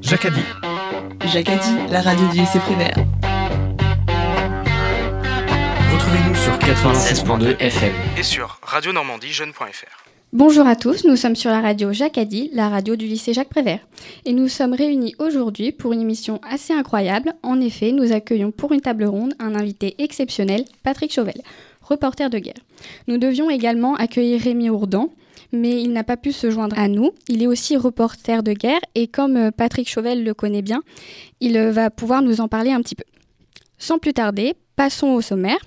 [0.00, 0.40] Jacadi.
[1.26, 2.96] Jacadi, la radio du lycée primaire.
[5.92, 10.04] Retrouvez-nous sur 96.2 FM et sur radionormandiejeune.fr.
[10.32, 13.80] Bonjour à tous, nous sommes sur la radio Jacadi, la radio du lycée Jacques Prévert.
[14.24, 17.34] Et nous sommes réunis aujourd'hui pour une émission assez incroyable.
[17.42, 21.40] En effet, nous accueillons pour une table ronde un invité exceptionnel, Patrick Chauvel,
[21.82, 22.54] reporter de guerre.
[23.08, 25.10] Nous devions également accueillir Rémi Ourdan,
[25.60, 27.10] mais il n'a pas pu se joindre à nous.
[27.28, 30.82] Il est aussi reporter de guerre et comme euh, Patrick Chauvel le connaît bien,
[31.40, 33.04] il euh, va pouvoir nous en parler un petit peu.
[33.78, 35.58] Sans plus tarder, passons au sommaire.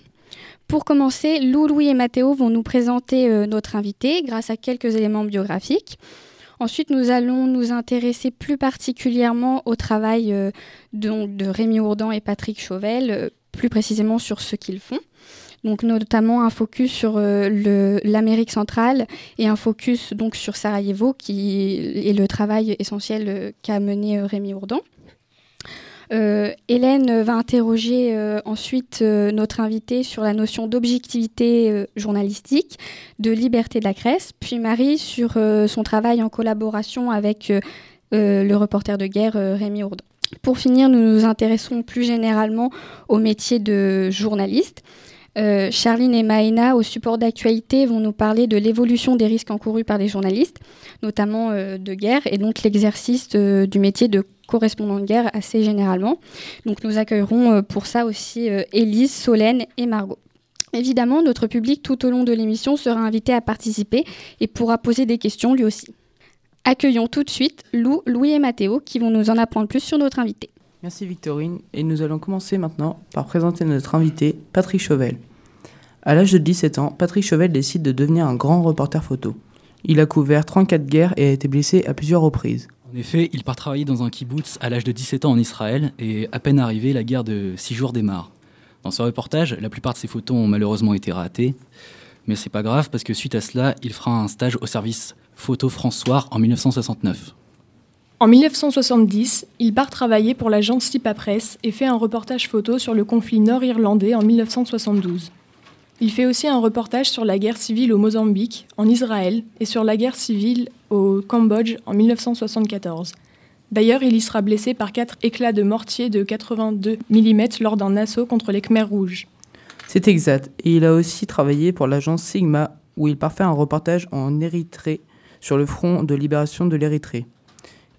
[0.68, 4.96] Pour commencer, Lou, Louis et Mathéo vont nous présenter euh, notre invité grâce à quelques
[4.96, 5.98] éléments biographiques.
[6.60, 10.36] Ensuite, nous allons nous intéresser plus particulièrement au travail
[10.92, 15.00] de, Rémi Ourdan et Patrick Chauvel, plus précisément sur ce qu'ils font
[15.64, 22.08] donc notamment un focus sur euh, l'Amérique centrale et un focus donc sur Sarajevo, qui
[22.08, 24.80] est le travail essentiel euh, qu'a mené euh, Rémi Ourdan.
[26.12, 32.80] Hélène va interroger ensuite notre invité sur la notion d'objectivité journalistique,
[33.20, 35.34] de liberté de la presse, puis Marie sur
[35.68, 37.54] son travail en collaboration avec
[38.12, 40.04] le reporter de guerre Rémi Ourdan.
[40.42, 42.72] Pour finir, nous nous intéressons plus généralement
[43.08, 44.82] au métier de journaliste.
[45.38, 49.84] Euh, Charline et Maïna, au support d'actualité, vont nous parler de l'évolution des risques encourus
[49.84, 50.58] par les journalistes,
[51.04, 55.64] notamment euh, de guerre, et donc l'exercice euh, du métier de correspondant de guerre assez
[55.64, 56.18] généralement.
[56.66, 60.18] Donc nous accueillerons pour ça aussi Élise, Solène et Margot.
[60.74, 64.06] Évidemment, notre public tout au long de l'émission sera invité à participer
[64.40, 65.94] et pourra poser des questions lui aussi.
[66.64, 70.00] Accueillons tout de suite Lou, Louis et Mathéo qui vont nous en apprendre plus sur
[70.00, 70.50] notre invité.
[70.82, 75.18] Merci Victorine, et nous allons commencer maintenant par présenter notre invité, Patrick Chauvel.
[76.04, 79.36] À l'âge de 17 ans, Patrick Chauvel décide de devenir un grand reporter photo.
[79.84, 82.70] Il a couvert 34 guerres et a été blessé à plusieurs reprises.
[82.94, 85.92] En effet, il part travailler dans un kibbutz à l'âge de 17 ans en Israël
[86.00, 88.32] et à peine arrivé, la guerre de 6 jours démarre.
[88.84, 91.56] Dans ce reportage, la plupart de ses photos ont malheureusement été ratées,
[92.26, 95.18] mais c'est pas grave parce que suite à cela, il fera un stage au service
[95.36, 97.36] photo François en 1969.
[98.22, 102.94] En 1970, il part travailler pour l'agence Stipa Press et fait un reportage photo sur
[102.94, 105.32] le conflit nord-irlandais en 1972.
[106.02, 109.86] Il fait aussi un reportage sur la guerre civile au Mozambique, en Israël, et sur
[109.86, 113.14] la guerre civile au Cambodge en 1974.
[113.72, 117.96] D'ailleurs, il y sera blessé par quatre éclats de mortier de 82 mm lors d'un
[117.96, 119.28] assaut contre les Khmers rouges.
[119.88, 123.52] C'est exact, et il a aussi travaillé pour l'agence Sigma, où il part faire un
[123.52, 125.00] reportage en Érythrée,
[125.40, 127.26] sur le front de libération de l'Érythrée.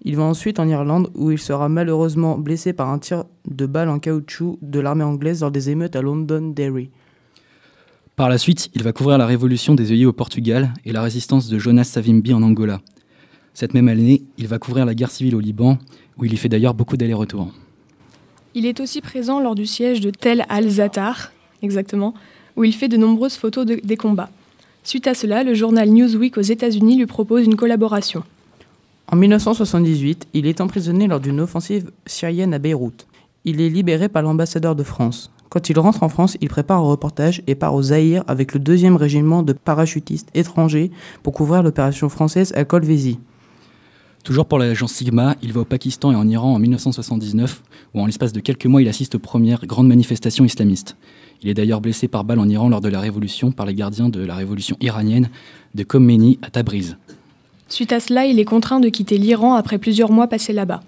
[0.03, 3.89] Il va ensuite en Irlande où il sera malheureusement blessé par un tir de balle
[3.89, 6.89] en caoutchouc de l'armée anglaise lors des émeutes à Londonderry.
[8.15, 11.49] Par la suite, il va couvrir la révolution des œillets au Portugal et la résistance
[11.49, 12.81] de Jonas Savimbi en Angola.
[13.53, 15.77] Cette même année, il va couvrir la guerre civile au Liban,
[16.17, 17.51] où il y fait d'ailleurs beaucoup d'allers-retours.
[18.53, 22.13] Il est aussi présent lors du siège de Tel al-Zatar, exactement,
[22.57, 24.29] où il fait de nombreuses photos des combats.
[24.83, 28.23] Suite à cela, le journal Newsweek aux États-Unis lui propose une collaboration.
[29.13, 33.07] En 1978, il est emprisonné lors d'une offensive syrienne à Beyrouth.
[33.43, 35.31] Il est libéré par l'ambassadeur de France.
[35.49, 38.61] Quand il rentre en France, il prépare un reportage et part au Zaïre avec le
[38.61, 40.91] deuxième régiment de parachutistes étrangers
[41.23, 43.19] pour couvrir l'opération française à Kolvezi.
[44.23, 48.05] Toujours pour l'agence Sigma, il va au Pakistan et en Iran en 1979, où en
[48.05, 50.95] l'espace de quelques mois, il assiste aux premières grandes manifestations islamistes.
[51.41, 54.07] Il est d'ailleurs blessé par balle en Iran lors de la révolution par les gardiens
[54.07, 55.29] de la révolution iranienne
[55.75, 56.95] de Khomeini à Tabriz.
[57.71, 60.81] Suite à cela, il est contraint de quitter l'Iran après plusieurs mois passés là-bas.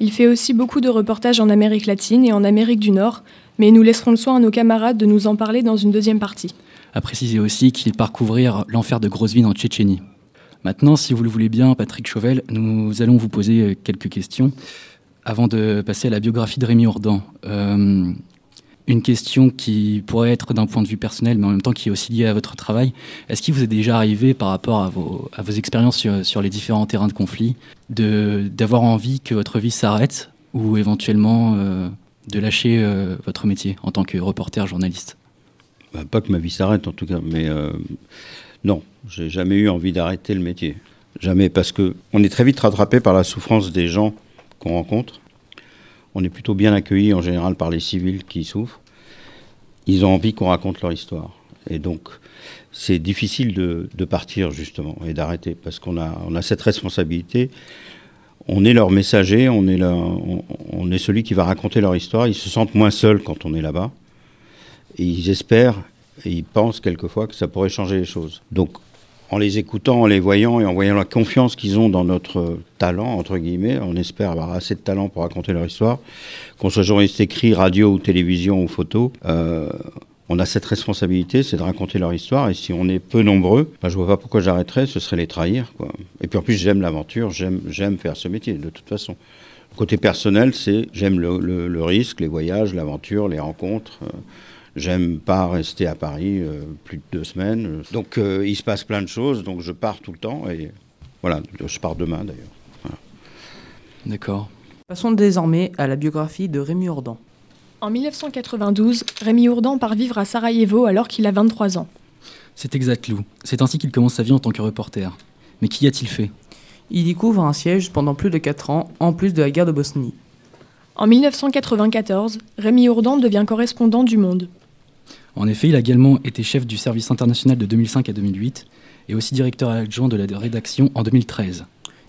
[0.00, 3.22] Il fait aussi beaucoup de reportages en Amérique latine et en Amérique du Nord,
[3.58, 6.18] mais nous laisserons le soin à nos camarades de nous en parler dans une deuxième
[6.18, 6.54] partie.
[6.92, 10.02] À préciser aussi qu'il part couvrir l'enfer de Grosvin en Tchétchénie.
[10.62, 14.52] Maintenant, si vous le voulez bien, Patrick Chauvel, nous allons vous poser euh, quelques questions
[15.24, 17.22] avant de passer à la biographie de Rémi Ordan.
[17.46, 18.12] Euh,
[18.86, 21.88] une question qui pourrait être d'un point de vue personnel, mais en même temps qui
[21.88, 22.92] est aussi liée à votre travail.
[23.28, 26.86] Est-ce qu'il vous est déjà arrivé, par rapport à vos, expériences sur, sur, les différents
[26.86, 27.56] terrains de conflit,
[27.88, 31.88] d'avoir envie que votre vie s'arrête ou éventuellement euh,
[32.28, 35.16] de lâcher euh, votre métier en tant que reporter, journaliste?
[35.92, 37.72] Bah, Pas que ma vie s'arrête en tout cas, mais euh,
[38.64, 40.76] non, j'ai jamais eu envie d'arrêter le métier.
[41.20, 44.14] Jamais, parce que on est très vite rattrapé par la souffrance des gens
[44.58, 45.20] qu'on rencontre
[46.16, 48.80] on est plutôt bien accueilli en général par les civils qui souffrent.
[49.86, 51.30] Ils ont envie qu'on raconte leur histoire.
[51.68, 52.08] Et donc,
[52.72, 57.50] c'est difficile de, partir justement et d'arrêter parce qu'on a, cette responsabilité.
[58.48, 62.26] On est leur messager, on est, on, est celui qui va raconter leur histoire.
[62.26, 63.90] Ils se sentent moins seuls quand on est là-bas.
[64.96, 65.82] Et ils espèrent
[66.24, 68.40] et ils pensent quelquefois que ça pourrait changer les choses.
[68.52, 68.70] Donc,
[69.30, 72.58] en les écoutant, en les voyant et en voyant la confiance qu'ils ont dans notre
[72.78, 75.98] talent, entre guillemets, on espère avoir assez de talent pour raconter leur histoire,
[76.58, 79.68] qu'on soit journaliste écrit, radio ou télévision ou photo, euh,
[80.28, 82.48] on a cette responsabilité, c'est de raconter leur histoire.
[82.50, 85.26] Et si on est peu nombreux, ben, je vois pas pourquoi j'arrêterais, ce serait les
[85.26, 85.72] trahir.
[86.20, 89.16] Et puis en plus, j'aime l'aventure, j'aime faire ce métier, de toute façon.
[89.76, 94.00] Côté personnel, c'est j'aime le, risque, les voyages, l'aventure, les rencontres.
[94.02, 94.06] Euh,
[94.76, 97.82] J'aime pas rester à Paris euh, plus de deux semaines.
[97.92, 100.70] Donc euh, il se passe plein de choses, donc je pars tout le temps et
[101.22, 102.50] voilà, je pars demain d'ailleurs.
[104.04, 104.48] D'accord.
[104.86, 107.18] Passons désormais à la biographie de Rémi Ourdan.
[107.80, 111.88] En 1992, Rémi Ourdan part vivre à Sarajevo alors qu'il a 23 ans.
[112.54, 113.20] C'est exact, Lou.
[113.44, 115.16] C'est ainsi qu'il commence sa vie en tant que reporter.
[115.60, 116.30] Mais qu'y a-t-il fait?
[116.90, 119.66] Il y couvre un siège pendant plus de 4 ans, en plus de la guerre
[119.66, 120.14] de Bosnie.
[120.94, 124.48] En 1994, Rémi Ourdan devient correspondant du Monde.
[125.34, 128.66] En effet, il a également été chef du service international de 2005 à 2008
[129.08, 131.64] et aussi directeur adjoint de la rédaction en 2013.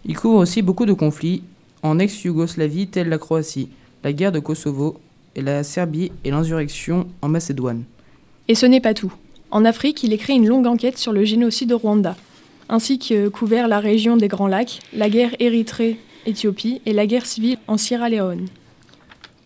[0.06, 1.44] Il couvre aussi beaucoup de conflits
[1.84, 3.70] en ex-Yougoslavie tels la Croatie,
[4.04, 5.00] la guerre de Kosovo,
[5.38, 7.84] et la Serbie et l'insurrection en Macédoine.
[8.48, 9.14] Et ce n'est pas tout.
[9.52, 12.18] En Afrique, il écrit une longue enquête sur le génocide au Rwanda,
[12.68, 17.58] ainsi que couvert la région des Grands Lacs, la guerre Érythrée-Éthiopie et la guerre civile
[17.68, 18.48] en Sierra Leone.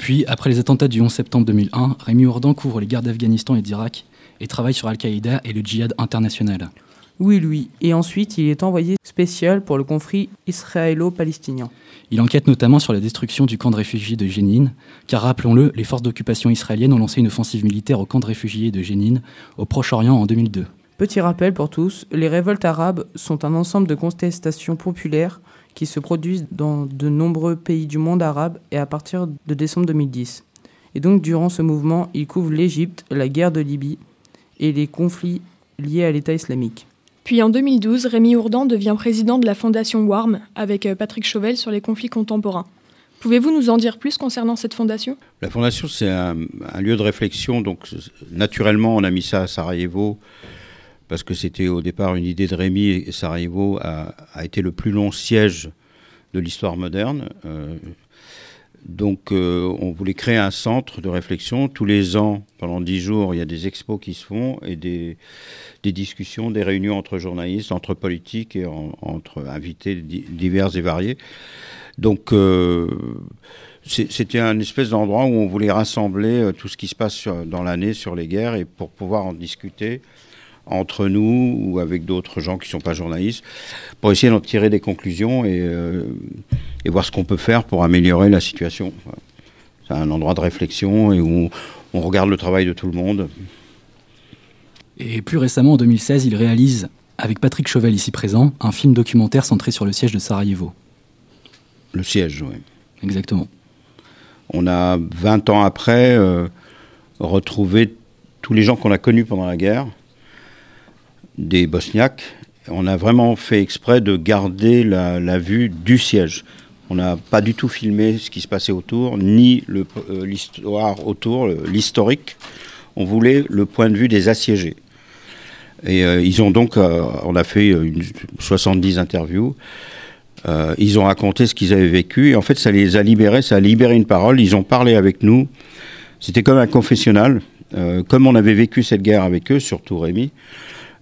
[0.01, 3.62] Puis, après les attentats du 11 septembre 2001, Rémi Ourdan couvre les guerres d'Afghanistan et
[3.62, 4.06] d'Irak
[4.39, 6.71] et travaille sur Al-Qaïda et le djihad international.
[7.19, 7.69] Oui, lui.
[7.81, 11.69] Et ensuite, il est envoyé spécial pour le conflit israélo-palestinien.
[12.09, 14.74] Il enquête notamment sur la destruction du camp de réfugiés de Jénine,
[15.06, 18.71] car rappelons-le, les forces d'occupation israéliennes ont lancé une offensive militaire au camp de réfugiés
[18.71, 19.21] de Jénine,
[19.57, 20.65] au Proche-Orient en 2002.
[20.98, 25.42] Petit rappel pour tous, les révoltes arabes sont un ensemble de contestations populaires
[25.75, 29.88] qui se produisent dans de nombreux pays du monde arabe et à partir de décembre
[29.88, 30.44] 2010.
[30.95, 33.97] Et donc durant ce mouvement, il couvre l'Égypte, la guerre de Libye
[34.59, 35.41] et les conflits
[35.79, 36.88] liés à l'État islamique.
[37.23, 41.56] Puis en 2012, Rémi Ourdan devient président de la fondation WARM avec euh, Patrick Chauvel
[41.56, 42.65] sur les conflits contemporains.
[43.19, 45.15] Pouvez-vous nous en dire plus concernant cette fondation?
[45.44, 46.33] La fondation, c'est un,
[46.79, 47.62] lieu de réflexion.
[47.62, 47.88] Donc,
[48.31, 50.17] naturellement, on a mis ça à Sarajevo
[51.12, 54.16] parce que c'était au départ une idée de Rémi et Sarajevo a,
[54.46, 55.69] été le plus long siège
[56.34, 57.28] de l'histoire moderne.
[57.44, 57.75] Euh,
[58.86, 61.68] donc euh, on voulait créer un centre de réflexion.
[61.68, 64.78] Tous les ans, pendant dix jours, il y a des expos qui se font et
[64.78, 65.18] des,
[65.84, 71.18] discussions, des réunions entre journalistes, entre politiques et entre invités divers et variés.
[71.98, 72.88] Donc euh,
[73.84, 77.92] c'était un espèce d'endroit où on voulait rassembler tout ce qui se passe dans l'année
[77.92, 80.00] sur les guerres et pour pouvoir en discuter
[80.66, 83.44] entre nous ou avec d'autres gens qui ne sont pas journalistes,
[84.00, 86.04] pour essayer d'en tirer des conclusions et, euh,
[86.86, 88.94] et voir ce qu'on peut faire pour améliorer la situation.
[89.88, 91.50] C'est un endroit de réflexion et où
[91.94, 93.30] on, regarde le travail de tout le monde.
[94.98, 99.46] Et plus récemment, en 2016, il réalise, avec Patrick Chauvel ici présent, un film documentaire
[99.46, 100.74] centré sur le siège de Sarajevo.
[101.94, 102.56] Le siège, oui.
[103.04, 103.48] Exactement.
[104.54, 106.48] On a, 20 ans après, euh,
[107.19, 107.94] retrouvé
[108.42, 109.88] tous les gens qu'on a connus pendant la guerre,
[111.41, 112.23] des Bosniaques.
[112.67, 116.45] On a vraiment fait exprès de garder la, vue du siège.
[116.89, 121.47] On n'a pas du tout filmé ce qui se passait autour, ni euh, l'histoire autour,
[121.47, 122.35] l'historique.
[122.95, 124.75] On voulait le point de vue des assiégés.
[125.85, 128.03] Et euh, ils ont donc, euh, on a fait une
[128.39, 129.55] 70 interviews.
[130.77, 133.55] ils ont raconté ce qu'ils avaient vécu et en fait ça les a libérés, ça
[133.55, 134.39] a libéré une parole.
[134.39, 135.48] Ils ont parlé avec nous.
[136.19, 137.41] C'était comme un confessionnal,
[138.07, 140.31] comme on avait vécu cette guerre avec eux, surtout Rémi.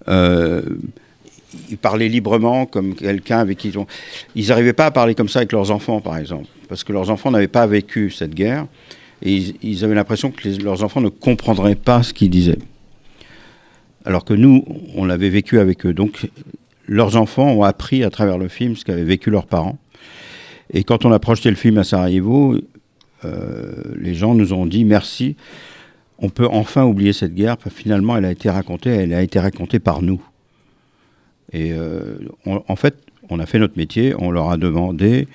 [0.09, 0.61] Euh,
[1.69, 3.87] ils parlaient librement comme quelqu'un avec qui ils ont...
[4.35, 7.09] Ils n'arrivaient pas à parler comme ça avec leurs enfants, par exemple, parce que leurs
[7.09, 8.67] enfants n'avaient pas vécu cette guerre,
[9.23, 12.59] et ils, avaient l'impression que leurs enfants ne comprendraient pas ce qu'ils disaient.
[14.05, 14.63] Alors que nous,
[14.95, 15.93] on l'avait vécu avec eux.
[15.93, 16.29] Donc,
[16.87, 19.77] leurs enfants ont appris à travers le film ce qu'avaient vécu leurs parents.
[20.71, 22.55] Et quand on a projeté le film à Sarajevo,
[23.25, 25.35] euh, les gens nous ont dit merci
[26.21, 27.57] on peut enfin oublier cette guerre.
[27.69, 30.21] Finalement, elle a été racontée, elle a été racontée par nous.
[31.51, 32.95] Et euh, en fait,
[33.29, 35.27] on a fait notre métier, on leur a demandé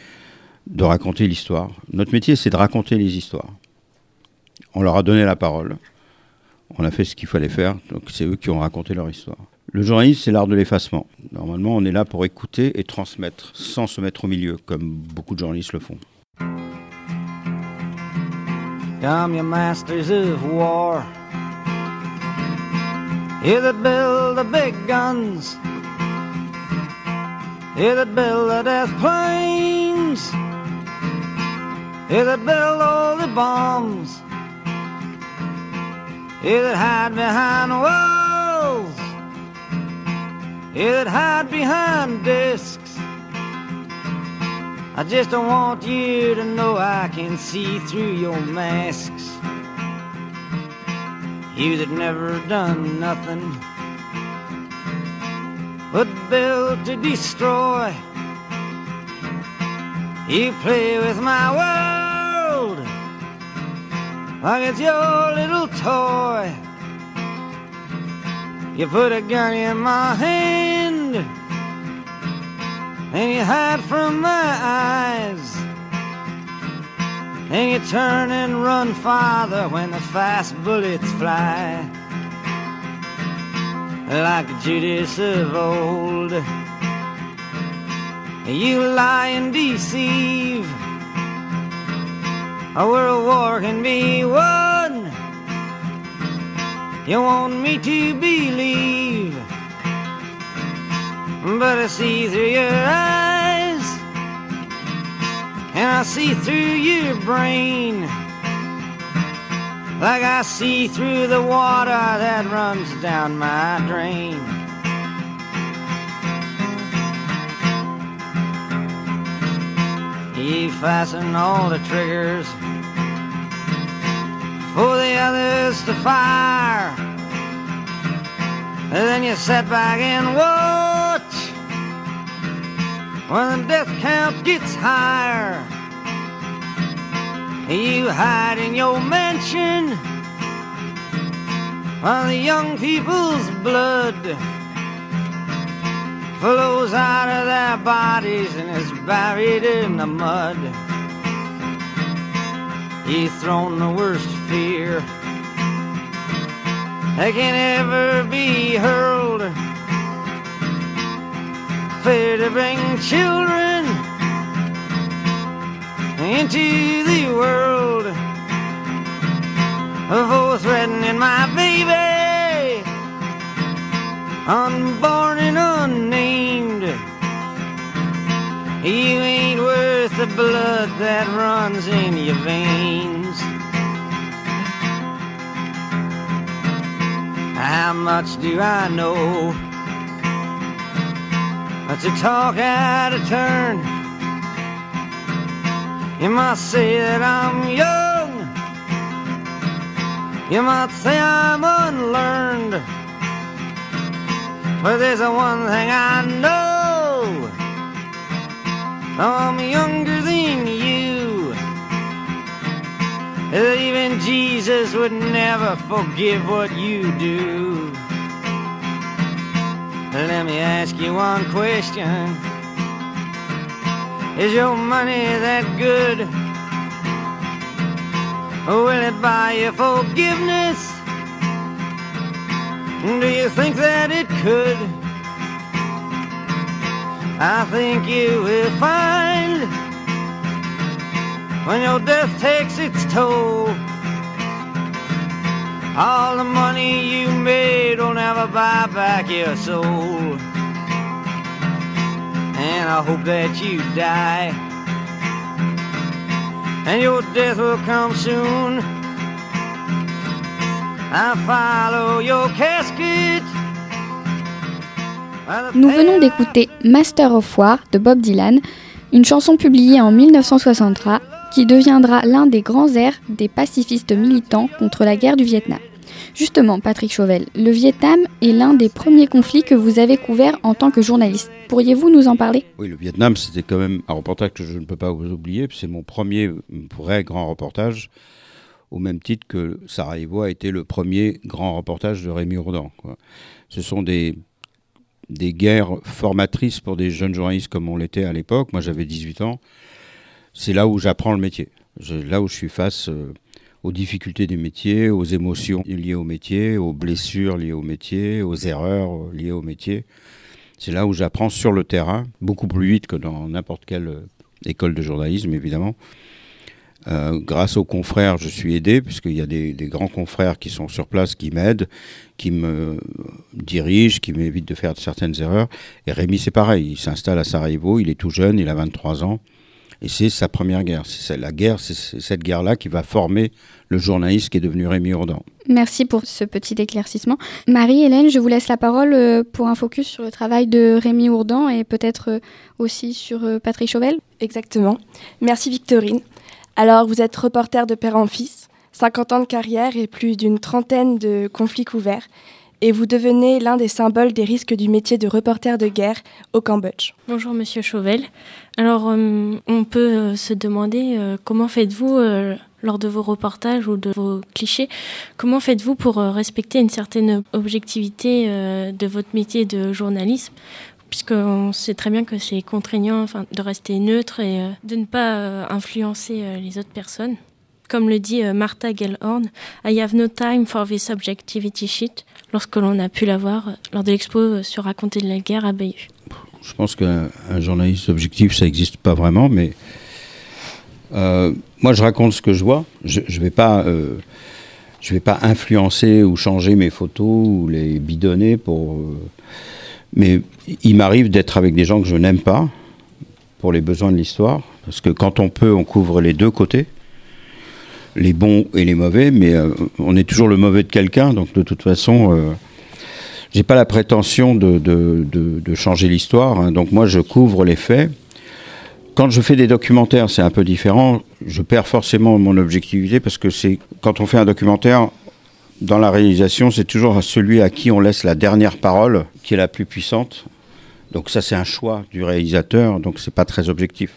[0.67, 1.71] de raconter l'histoire.
[1.93, 3.53] Notre métier, c'est de raconter les histoires.
[4.75, 5.77] On leur a donné la parole.
[6.79, 9.37] On a fait ce qu'il fallait faire, donc c'est eux qui ont raconté leur histoire.
[9.73, 11.07] Le journalisme, c'est l'art de l'effacement.
[11.33, 15.35] Normalement, on est là pour écouter et transmettre, sans se mettre au milieu, comme beaucoup
[15.35, 15.99] de journalistes le font.
[19.05, 21.05] Come, you masters of war.
[23.45, 25.57] You that build the big guns.
[27.77, 30.33] You that build the death planes.
[32.11, 34.23] You that build all the bombs.
[36.43, 38.99] You that hide behind walls.
[40.75, 42.84] you that hide behind desks.
[44.97, 49.29] I just don't want you to know I can see through your masks.
[51.57, 53.43] You that never done nothing
[55.93, 57.93] but build to destroy.
[60.29, 62.79] You play with my world
[64.45, 66.55] like it's your little toy.
[68.77, 71.44] You put a gun in my hand
[73.15, 75.57] and you hide from my eyes.
[77.49, 81.89] And you turn and run farther when the fast bullets fly.
[84.09, 86.33] Like Judas of old.
[88.47, 90.69] You lie and deceive.
[92.77, 95.13] A world war can be won.
[97.07, 99.37] You want me to believe,
[101.45, 103.85] but I see through your eyes,
[105.75, 108.01] and I see through your brain,
[110.01, 114.41] like I see through the water that runs down my drain.
[120.35, 122.49] You fasten all the triggers
[124.73, 126.95] for the others to fire.
[128.87, 130.84] And then you sit back and watch
[133.29, 135.65] when the death count gets higher.
[137.69, 139.97] You hide in your mansion
[142.03, 144.21] while the young people's blood
[146.39, 150.59] flows out of their bodies and is buried in the mud.
[153.09, 155.01] You've thrown the worst fear
[157.17, 159.24] that can ever be hurled.
[162.05, 163.87] Fear to bring children
[166.21, 168.05] into the world.
[170.11, 172.85] For threatening my baby,
[174.47, 176.83] unborn and unnamed.
[178.85, 183.41] You ain't worth the blood that runs in your veins.
[187.57, 189.64] How much do I know?
[191.95, 193.79] But to talk out of turn,
[196.21, 198.31] you might say that I'm young.
[200.53, 202.83] You might say I'm unlearned.
[204.83, 207.49] But there's a one thing I know.
[209.17, 211.55] I'm younger than you.
[213.55, 217.93] Even Jesus would never forgive what you do.
[220.15, 222.07] Let me ask you one question.
[224.39, 226.19] Is your money that good?
[228.69, 230.79] Will it buy you forgiveness?
[233.03, 234.79] Do you think that it could?
[237.41, 239.69] I think you will find
[241.67, 243.67] when your death takes its toll.
[245.97, 250.37] All the money you made will never buy back your soul.
[252.57, 254.51] And I hope that you die.
[256.85, 258.83] And your death will come soon.
[261.13, 263.45] I follow your casket.
[265.77, 268.59] Nous venons d'écouter Master of War de Bob Dylan,
[269.13, 271.21] une chanson publiée en 1963
[271.55, 275.79] qui deviendra l'un des grands airs des pacifistes militants contre la guerre du Vietnam.
[276.35, 280.75] Justement, Patrick Chauvel, le Vietnam est l'un des premiers conflits que vous avez couverts en
[280.75, 281.53] tant que journaliste.
[281.69, 282.65] Pourriez-vous nous en parler?
[282.79, 285.69] Oui, le Vietnam, c'était quand même un reportage que je ne peux pas oublier.
[285.73, 286.51] C'est mon premier
[286.93, 288.11] vrai grand reportage,
[288.91, 292.91] au même titre que Sarajevo a été le premier grand reportage de Rémi Ourdan.
[292.97, 293.17] Quoi.
[293.69, 294.35] Ce sont des
[295.31, 298.73] guerres formatrices pour des jeunes journalistes comme on l'était à l'époque.
[298.73, 299.61] Moi, j'avais 18 ans.
[300.55, 301.69] C'est là où j'apprends le métier.
[302.09, 303.35] Là où je suis face euh,
[303.83, 308.55] aux difficultés du métier, aux émotions liées au métier, aux blessures liées au métier, aux
[308.55, 310.05] erreurs liées au métier.
[310.79, 314.29] C'est là où j'apprends sur le terrain, beaucoup plus vite que dans n'importe quelle euh,
[314.65, 315.97] école de journalisme, évidemment.
[317.09, 320.71] Euh, grâce aux confrères, je suis aidé, puisqu'il y a des, des, grands confrères qui
[320.71, 321.89] sont sur place, qui m'aident,
[322.39, 322.99] qui me
[323.53, 325.69] dirigent, qui m'évitent de faire certaines erreurs.
[326.07, 329.25] Et Rémi, c'est pareil, il s'installe à Sarajevo, il est tout jeune, il a 23
[329.25, 329.41] ans.
[330.05, 331.05] Et c'est sa première guerre.
[331.07, 333.53] C'est la guerre, c'est cette guerre-là qui va former
[333.89, 335.43] le journaliste qui est devenu Rémi Ourdan.
[335.67, 337.39] Merci pour ce petit éclaircissement.
[337.67, 341.31] Marie-Hélène, je vous laisse la parole euh, pour un focus sur le travail de Rémi
[341.31, 342.39] Ourdan et peut-être euh,
[342.79, 344.19] aussi sur euh, Patrick Chauvel.
[344.41, 344.99] Exactement.
[345.41, 346.21] Merci Victorine.
[346.77, 350.59] Alors, vous êtes reporter de père en fils, 50 ans de carrière et plus d'une
[350.59, 352.29] trentaine de conflits couverts
[352.81, 356.17] et vous devenez l'un des symboles des risques du métier de reporter de guerre
[356.53, 357.13] au Cambodge.
[357.29, 358.23] Bonjour Monsieur Chauvel.
[358.77, 362.19] Alors euh, on peut euh, se demander euh, comment faites-vous
[362.83, 364.89] lors de vos reportages ou de vos clichés,
[365.39, 370.53] comment faites-vous pour respecter une certaine objectivité de votre métier de journalisme
[371.09, 376.43] puisqu'on sait très bien que c'est contraignant de rester neutre et de ne pas influencer
[376.61, 377.37] les autres personnes.
[377.89, 379.45] Comme le dit Martha Gellhorn,
[379.87, 384.05] I have no time for this objectivity shit lorsque l'on a pu la voir lors
[384.05, 386.09] de l'expo sur Raconter de la guerre à Bayeux.
[386.63, 389.73] Je pense qu'un journaliste objectif, ça n'existe pas vraiment, mais
[391.13, 392.85] euh, moi, je raconte ce que je vois.
[393.05, 393.83] Je ne vais pas.
[393.83, 394.15] Euh,
[395.11, 398.95] vais pas influencer ou changer mes photos ou les bidonner pour.
[398.95, 399.19] Euh,
[400.17, 400.41] mais
[400.83, 402.71] il m'arrive d'être avec des gens que je n'aime pas
[403.59, 404.63] pour les besoins de l'histoire.
[404.87, 406.87] Parce que quand on peut, on couvre les deux côtés
[408.17, 411.53] les bons et les mauvais, mais euh, on est toujours le mauvais de quelqu'un, donc
[411.53, 412.53] de toute façon, euh,
[413.53, 416.73] j'ai pas la prétention de, de, de, changer l'histoire, hein.
[416.73, 418.11] donc moi je couvre les faits.
[419.15, 421.23] Quand je fais des documentaires, c'est un peu différent.
[421.47, 425.09] Je perds forcément mon objectivité parce que c'est quand on fait un documentaire,
[425.81, 429.57] dans la réalisation, c'est toujours celui à qui on laisse la dernière parole qui est
[429.57, 430.47] la plus puissante.
[431.13, 434.11] Donc ça, c'est un choix du réalisateur, donc c'est pas très objectif.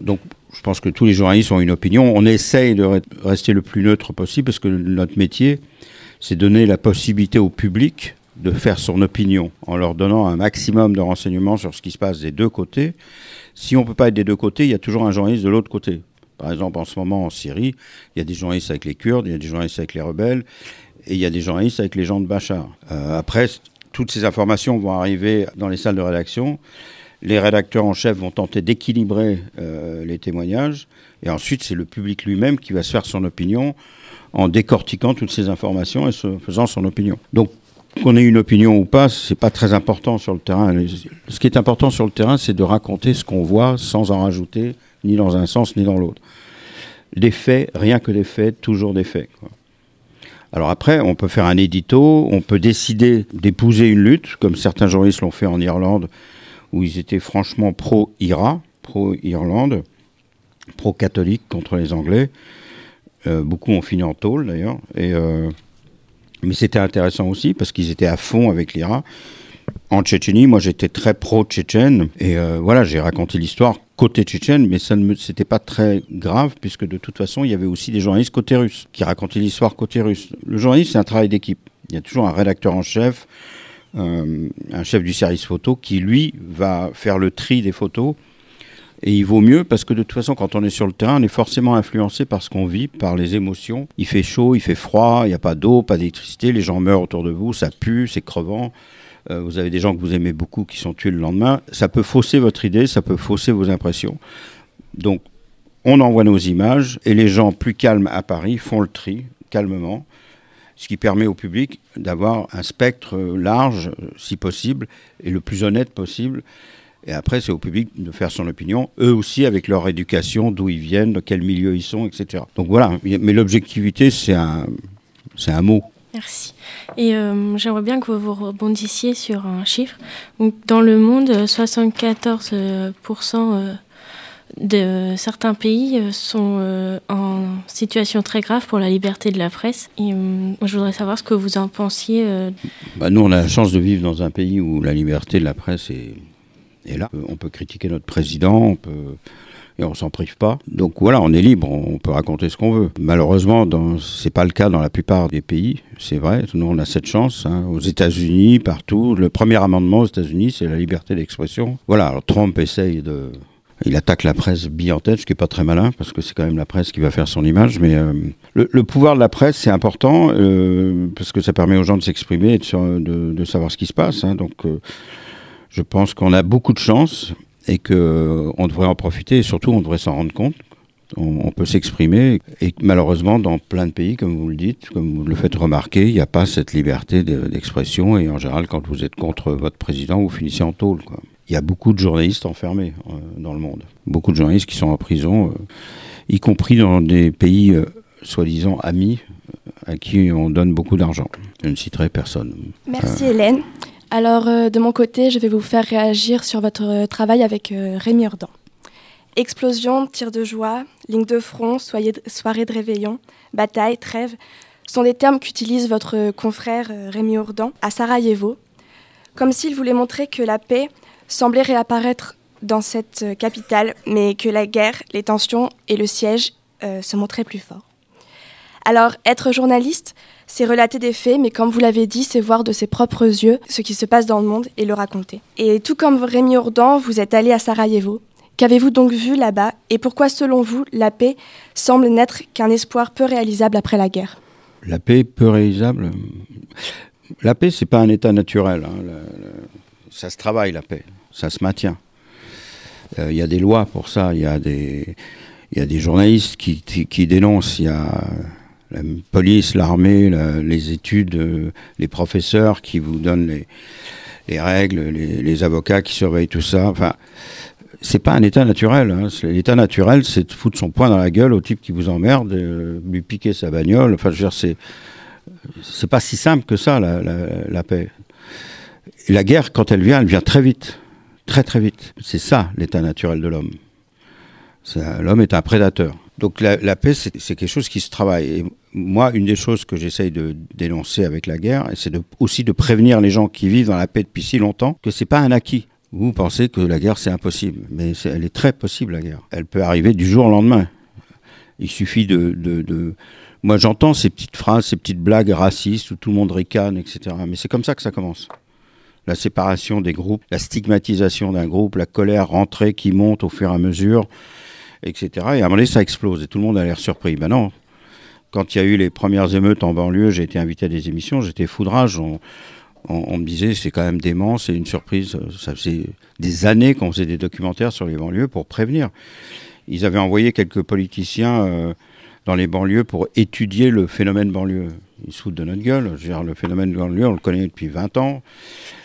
[0.00, 0.20] Donc
[0.54, 2.12] je pense que tous les journalistes ont une opinion.
[2.14, 5.60] On essaye de rester le plus neutre possible parce que notre métier,
[6.20, 10.94] c'est donner la possibilité au public de faire son opinion en leur donnant un maximum
[10.94, 12.94] de renseignements sur ce qui se passe des deux côtés.
[13.54, 15.44] Si on ne peut pas être des deux côtés, il y a toujours un journaliste
[15.44, 16.00] de l'autre côté.
[16.38, 17.74] Par exemple, en ce moment en Syrie,
[18.14, 20.00] il y a des journalistes avec les Kurdes, il y a des journalistes avec les
[20.00, 20.44] rebelles,
[21.06, 22.68] et il y a des journalistes avec les gens de Bachar.
[22.90, 23.48] Euh, après,
[23.92, 26.58] toutes ces informations vont arriver dans les salles de rédaction
[27.24, 30.86] les rédacteurs en chef vont tenter d'équilibrer euh, les témoignages,
[31.22, 33.74] et ensuite c'est le public lui-même qui va se faire son opinion
[34.32, 37.18] en décortiquant toutes ces informations et se faisant son opinion.
[37.32, 37.50] Donc
[38.02, 40.74] qu'on ait une opinion ou pas, c'est pas très important sur le terrain.
[41.28, 44.22] Ce qui est important sur le terrain, c'est de raconter ce qu'on voit sans en
[44.22, 46.20] rajouter ni dans un sens ni dans l'autre.
[47.14, 49.28] Des faits, rien que des faits, toujours des faits.
[50.52, 54.88] Alors après, on peut faire un édito, on peut décider d'épouser une lutte, comme certains
[54.88, 56.08] journalistes l'ont fait en Irlande,
[56.74, 59.84] où ils étaient franchement pro-IRA, pro-Irlande,
[60.76, 62.30] pro-catholique contre les Anglais.
[63.28, 64.78] Euh, beaucoup ont fini en tôle d'ailleurs.
[64.98, 65.50] Euh,
[66.42, 69.04] mais c'était intéressant aussi parce qu'ils étaient à fond avec l'IRA.
[69.90, 72.08] En Tchétchénie, moi j'étais très pro-tchétchène.
[72.18, 76.56] Et euh, voilà, j'ai raconté l'histoire côté tchétchène, mais ça ne c'était pas très grave
[76.60, 79.76] puisque de toute façon, il y avait aussi des journalistes côté russe qui racontaient l'histoire
[79.76, 80.30] côté russe.
[80.44, 81.70] Le journaliste, c'est un travail d'équipe.
[81.88, 83.28] Il y a toujours un rédacteur en chef,
[83.96, 88.14] euh, un chef du service photo qui, lui, va faire le tri des photos.
[89.02, 91.20] Et il vaut mieux parce que de toute façon, quand on est sur le terrain,
[91.20, 93.86] on est forcément influencé par ce qu'on vit, par les émotions.
[93.98, 96.80] Il fait chaud, il fait froid, il n'y a pas d'eau, pas d'électricité, les gens
[96.80, 98.72] meurent autour de vous, ça pue, c'est crevant.
[99.30, 101.60] Euh, vous avez des gens que vous aimez beaucoup qui sont tués le lendemain.
[101.70, 104.18] Ça peut fausser votre idée, ça peut fausser vos impressions.
[104.96, 105.20] Donc,
[105.84, 110.06] on envoie nos images et les gens plus calmes à Paris font le tri calmement
[110.76, 114.86] ce qui permet au public d'avoir un spectre large, si possible,
[115.22, 116.42] et le plus honnête possible.
[117.06, 120.70] Et après, c'est au public de faire son opinion, eux aussi avec leur éducation, d'où
[120.70, 122.44] ils viennent, de quel milieu ils sont, etc.
[122.56, 124.66] Donc voilà, mais l'objectivité, c'est un,
[125.46, 125.82] un mot.
[126.14, 126.54] Merci.
[126.96, 129.96] Et euh, j'aimerais bien que vous rebondissiez sur un chiffre.
[130.66, 133.74] Dans le monde, 74%
[134.60, 139.50] de certains pays euh, sont euh, en situation très grave pour la liberté de la
[139.50, 139.90] presse.
[139.98, 142.24] Et euh, je voudrais savoir ce que vous en pensiez.
[142.96, 145.44] Bah nous, on a la chance de vivre dans un pays où la liberté de
[145.44, 147.10] la presse est, là.
[147.28, 149.16] On peut critiquer notre président, on peut
[149.78, 150.58] et on s'en prive pas.
[150.68, 152.90] Donc voilà, on est libre, on peut raconter ce qu'on veut.
[153.00, 153.66] Malheureusement,
[154.00, 156.44] c'est pas le cas dans la plupart des pays, c'est vrai.
[156.54, 157.44] Nous, on a cette chance.
[157.46, 157.64] Hein.
[157.68, 161.78] Aux États-Unis, partout, le premier amendement aux États-Unis, c'est la liberté d'expression.
[161.88, 163.32] Voilà, alors Trump essaye de
[163.84, 166.20] il attaque la presse bille en tête, ce qui n'est pas très malin, parce que
[166.20, 167.80] c'est quand même la presse qui va faire son image.
[167.80, 168.12] Mais euh,
[168.54, 172.02] le, pouvoir de la presse, c'est important, euh, parce que ça permet aux gens de
[172.02, 174.24] s'exprimer et de, savoir ce qui se passe.
[174.24, 174.36] Hein.
[174.36, 174.80] Donc, euh,
[175.70, 177.34] je pense qu'on a beaucoup de chance
[177.66, 180.54] et qu'on devrait en profiter, et surtout, on devrait s'en rendre compte.
[181.16, 185.24] On, peut s'exprimer, et malheureusement, dans plein de pays, comme vous le dites, comme vous
[185.24, 189.04] le faites remarquer, il n'y a pas cette liberté d'expression, et en général, quand vous
[189.04, 191.04] êtes contre votre président, vous finissez en tôle.
[191.04, 191.20] Quoi.
[191.48, 193.82] Il y a beaucoup de journalistes enfermés euh, dans le monde.
[194.06, 195.54] Beaucoup de journalistes qui sont en prison, euh,
[196.28, 197.84] y compris dans des pays euh,
[198.22, 199.20] soi-disant amis
[199.86, 201.28] à qui on donne beaucoup d'argent.
[201.62, 202.54] Je ne citerai personne.
[202.86, 203.60] Merci Hélène.
[204.10, 208.48] Alors de mon côté, je vais vous faire réagir sur votre travail avec Rémi Urdan.
[209.36, 213.18] Explosion, tir de joie, ligne de front, soirée de réveillon,
[213.52, 214.36] bataille, trêve
[214.86, 218.56] sont des termes qu'utilise votre confrère Rémi Urdan à Sarajevo,
[219.34, 220.88] comme s'il voulait montrer que la paix
[221.34, 226.54] semblait réapparaître dans cette euh, capitale, mais que la guerre, les tensions et le siège
[226.82, 227.86] euh, se montraient plus forts.
[228.86, 230.14] Alors, être journaliste,
[230.46, 233.58] c'est relater des faits, mais comme vous l'avez dit, c'est voir de ses propres yeux
[233.68, 235.40] ce qui se passe dans le monde et le raconter.
[235.56, 238.20] Et tout comme Rémi Ourdan, vous êtes allé à Sarajevo.
[238.56, 241.36] Qu'avez-vous donc vu là-bas et pourquoi, selon vous, la paix
[241.74, 244.40] semble n'être qu'un espoir peu réalisable après la guerre?
[244.86, 246.10] La paix peu réalisable
[247.42, 248.84] La paix, c'est pas un état naturel.
[248.84, 249.02] Hein.
[250.10, 251.02] Ça se travaille, la paix
[251.34, 251.98] ça se maintient.
[253.18, 255.16] Euh, il y a des lois pour ça, il y a des,
[255.74, 258.24] y a des journalistes qui, qui, dénoncent, il y a
[258.90, 259.00] la
[259.32, 260.30] police, l'armée,
[260.62, 263.66] les études, euh, les professeurs qui vous donnent les,
[264.48, 266.88] les règles, les, avocats qui surveillent tout ça.
[266.88, 267.14] Enfin,
[268.00, 269.10] c'est pas un état naturel.
[269.10, 269.28] Hein.
[269.42, 272.52] L'état naturel, c'est de foutre son poing dans la gueule au type qui vous emmerde,
[272.52, 274.14] euh, lui piquer sa bagnole.
[274.14, 274.76] Enfin, je veux dire, c'est
[275.82, 278.10] c'est pas si simple que ça la, la, paix.
[279.28, 280.98] La guerre, quand elle vient, elle vient très vite
[281.46, 282.14] très très vite.
[282.20, 283.70] C'est ça l'état naturel de l'homme.
[285.20, 286.16] L'homme est un prédateur.
[286.38, 288.44] Donc la, paix, c'est quelque chose qui se travaille.
[288.46, 292.72] Et moi, une des choses que j'essaye de dénoncer avec la guerre, c'est aussi de
[292.72, 295.52] prévenir les gens qui vivent dans la paix depuis si longtemps que c'est pas un
[295.52, 295.86] acquis.
[296.12, 299.40] Vous pensez que la guerre c'est impossible, mais elle est très possible la guerre.
[299.50, 300.88] Elle peut arriver du jour au lendemain.
[301.80, 303.14] Il suffit de, de, de...
[303.64, 307.34] moi j'entends ces petites phrases, ces petites blagues racistes où tout le monde ricane, etc.
[307.48, 308.48] Mais c'est comme ça que ça commence
[309.26, 313.70] la séparation des groupes, la stigmatisation d'un groupe, la colère rentrée qui monte au fur
[313.70, 314.28] et à mesure,
[315.02, 315.28] etc.
[315.34, 317.36] Et à un moment donné, ça explose et tout le monde a l'air surpris.
[317.36, 317.72] Ben non.
[318.50, 321.08] Quand il y a eu les premières émeutes en banlieue, j'ai été invité à des
[321.08, 322.20] émissions, j'étais foudrage.
[322.20, 322.38] On,
[323.08, 325.36] on, me disait, c'est quand même dément, c'est une surprise.
[325.58, 326.06] Ça faisait
[326.38, 329.10] des années qu'on faisait des documentaires sur les banlieues pour prévenir.
[329.88, 331.94] Ils avaient envoyé quelques politiciens euh,
[332.46, 334.88] dans les banlieues pour étudier le phénomène banlieue.
[335.26, 336.16] Ils se foutent de notre gueule.
[336.44, 338.42] Le phénomène banlieue, on le connaît depuis 20 ans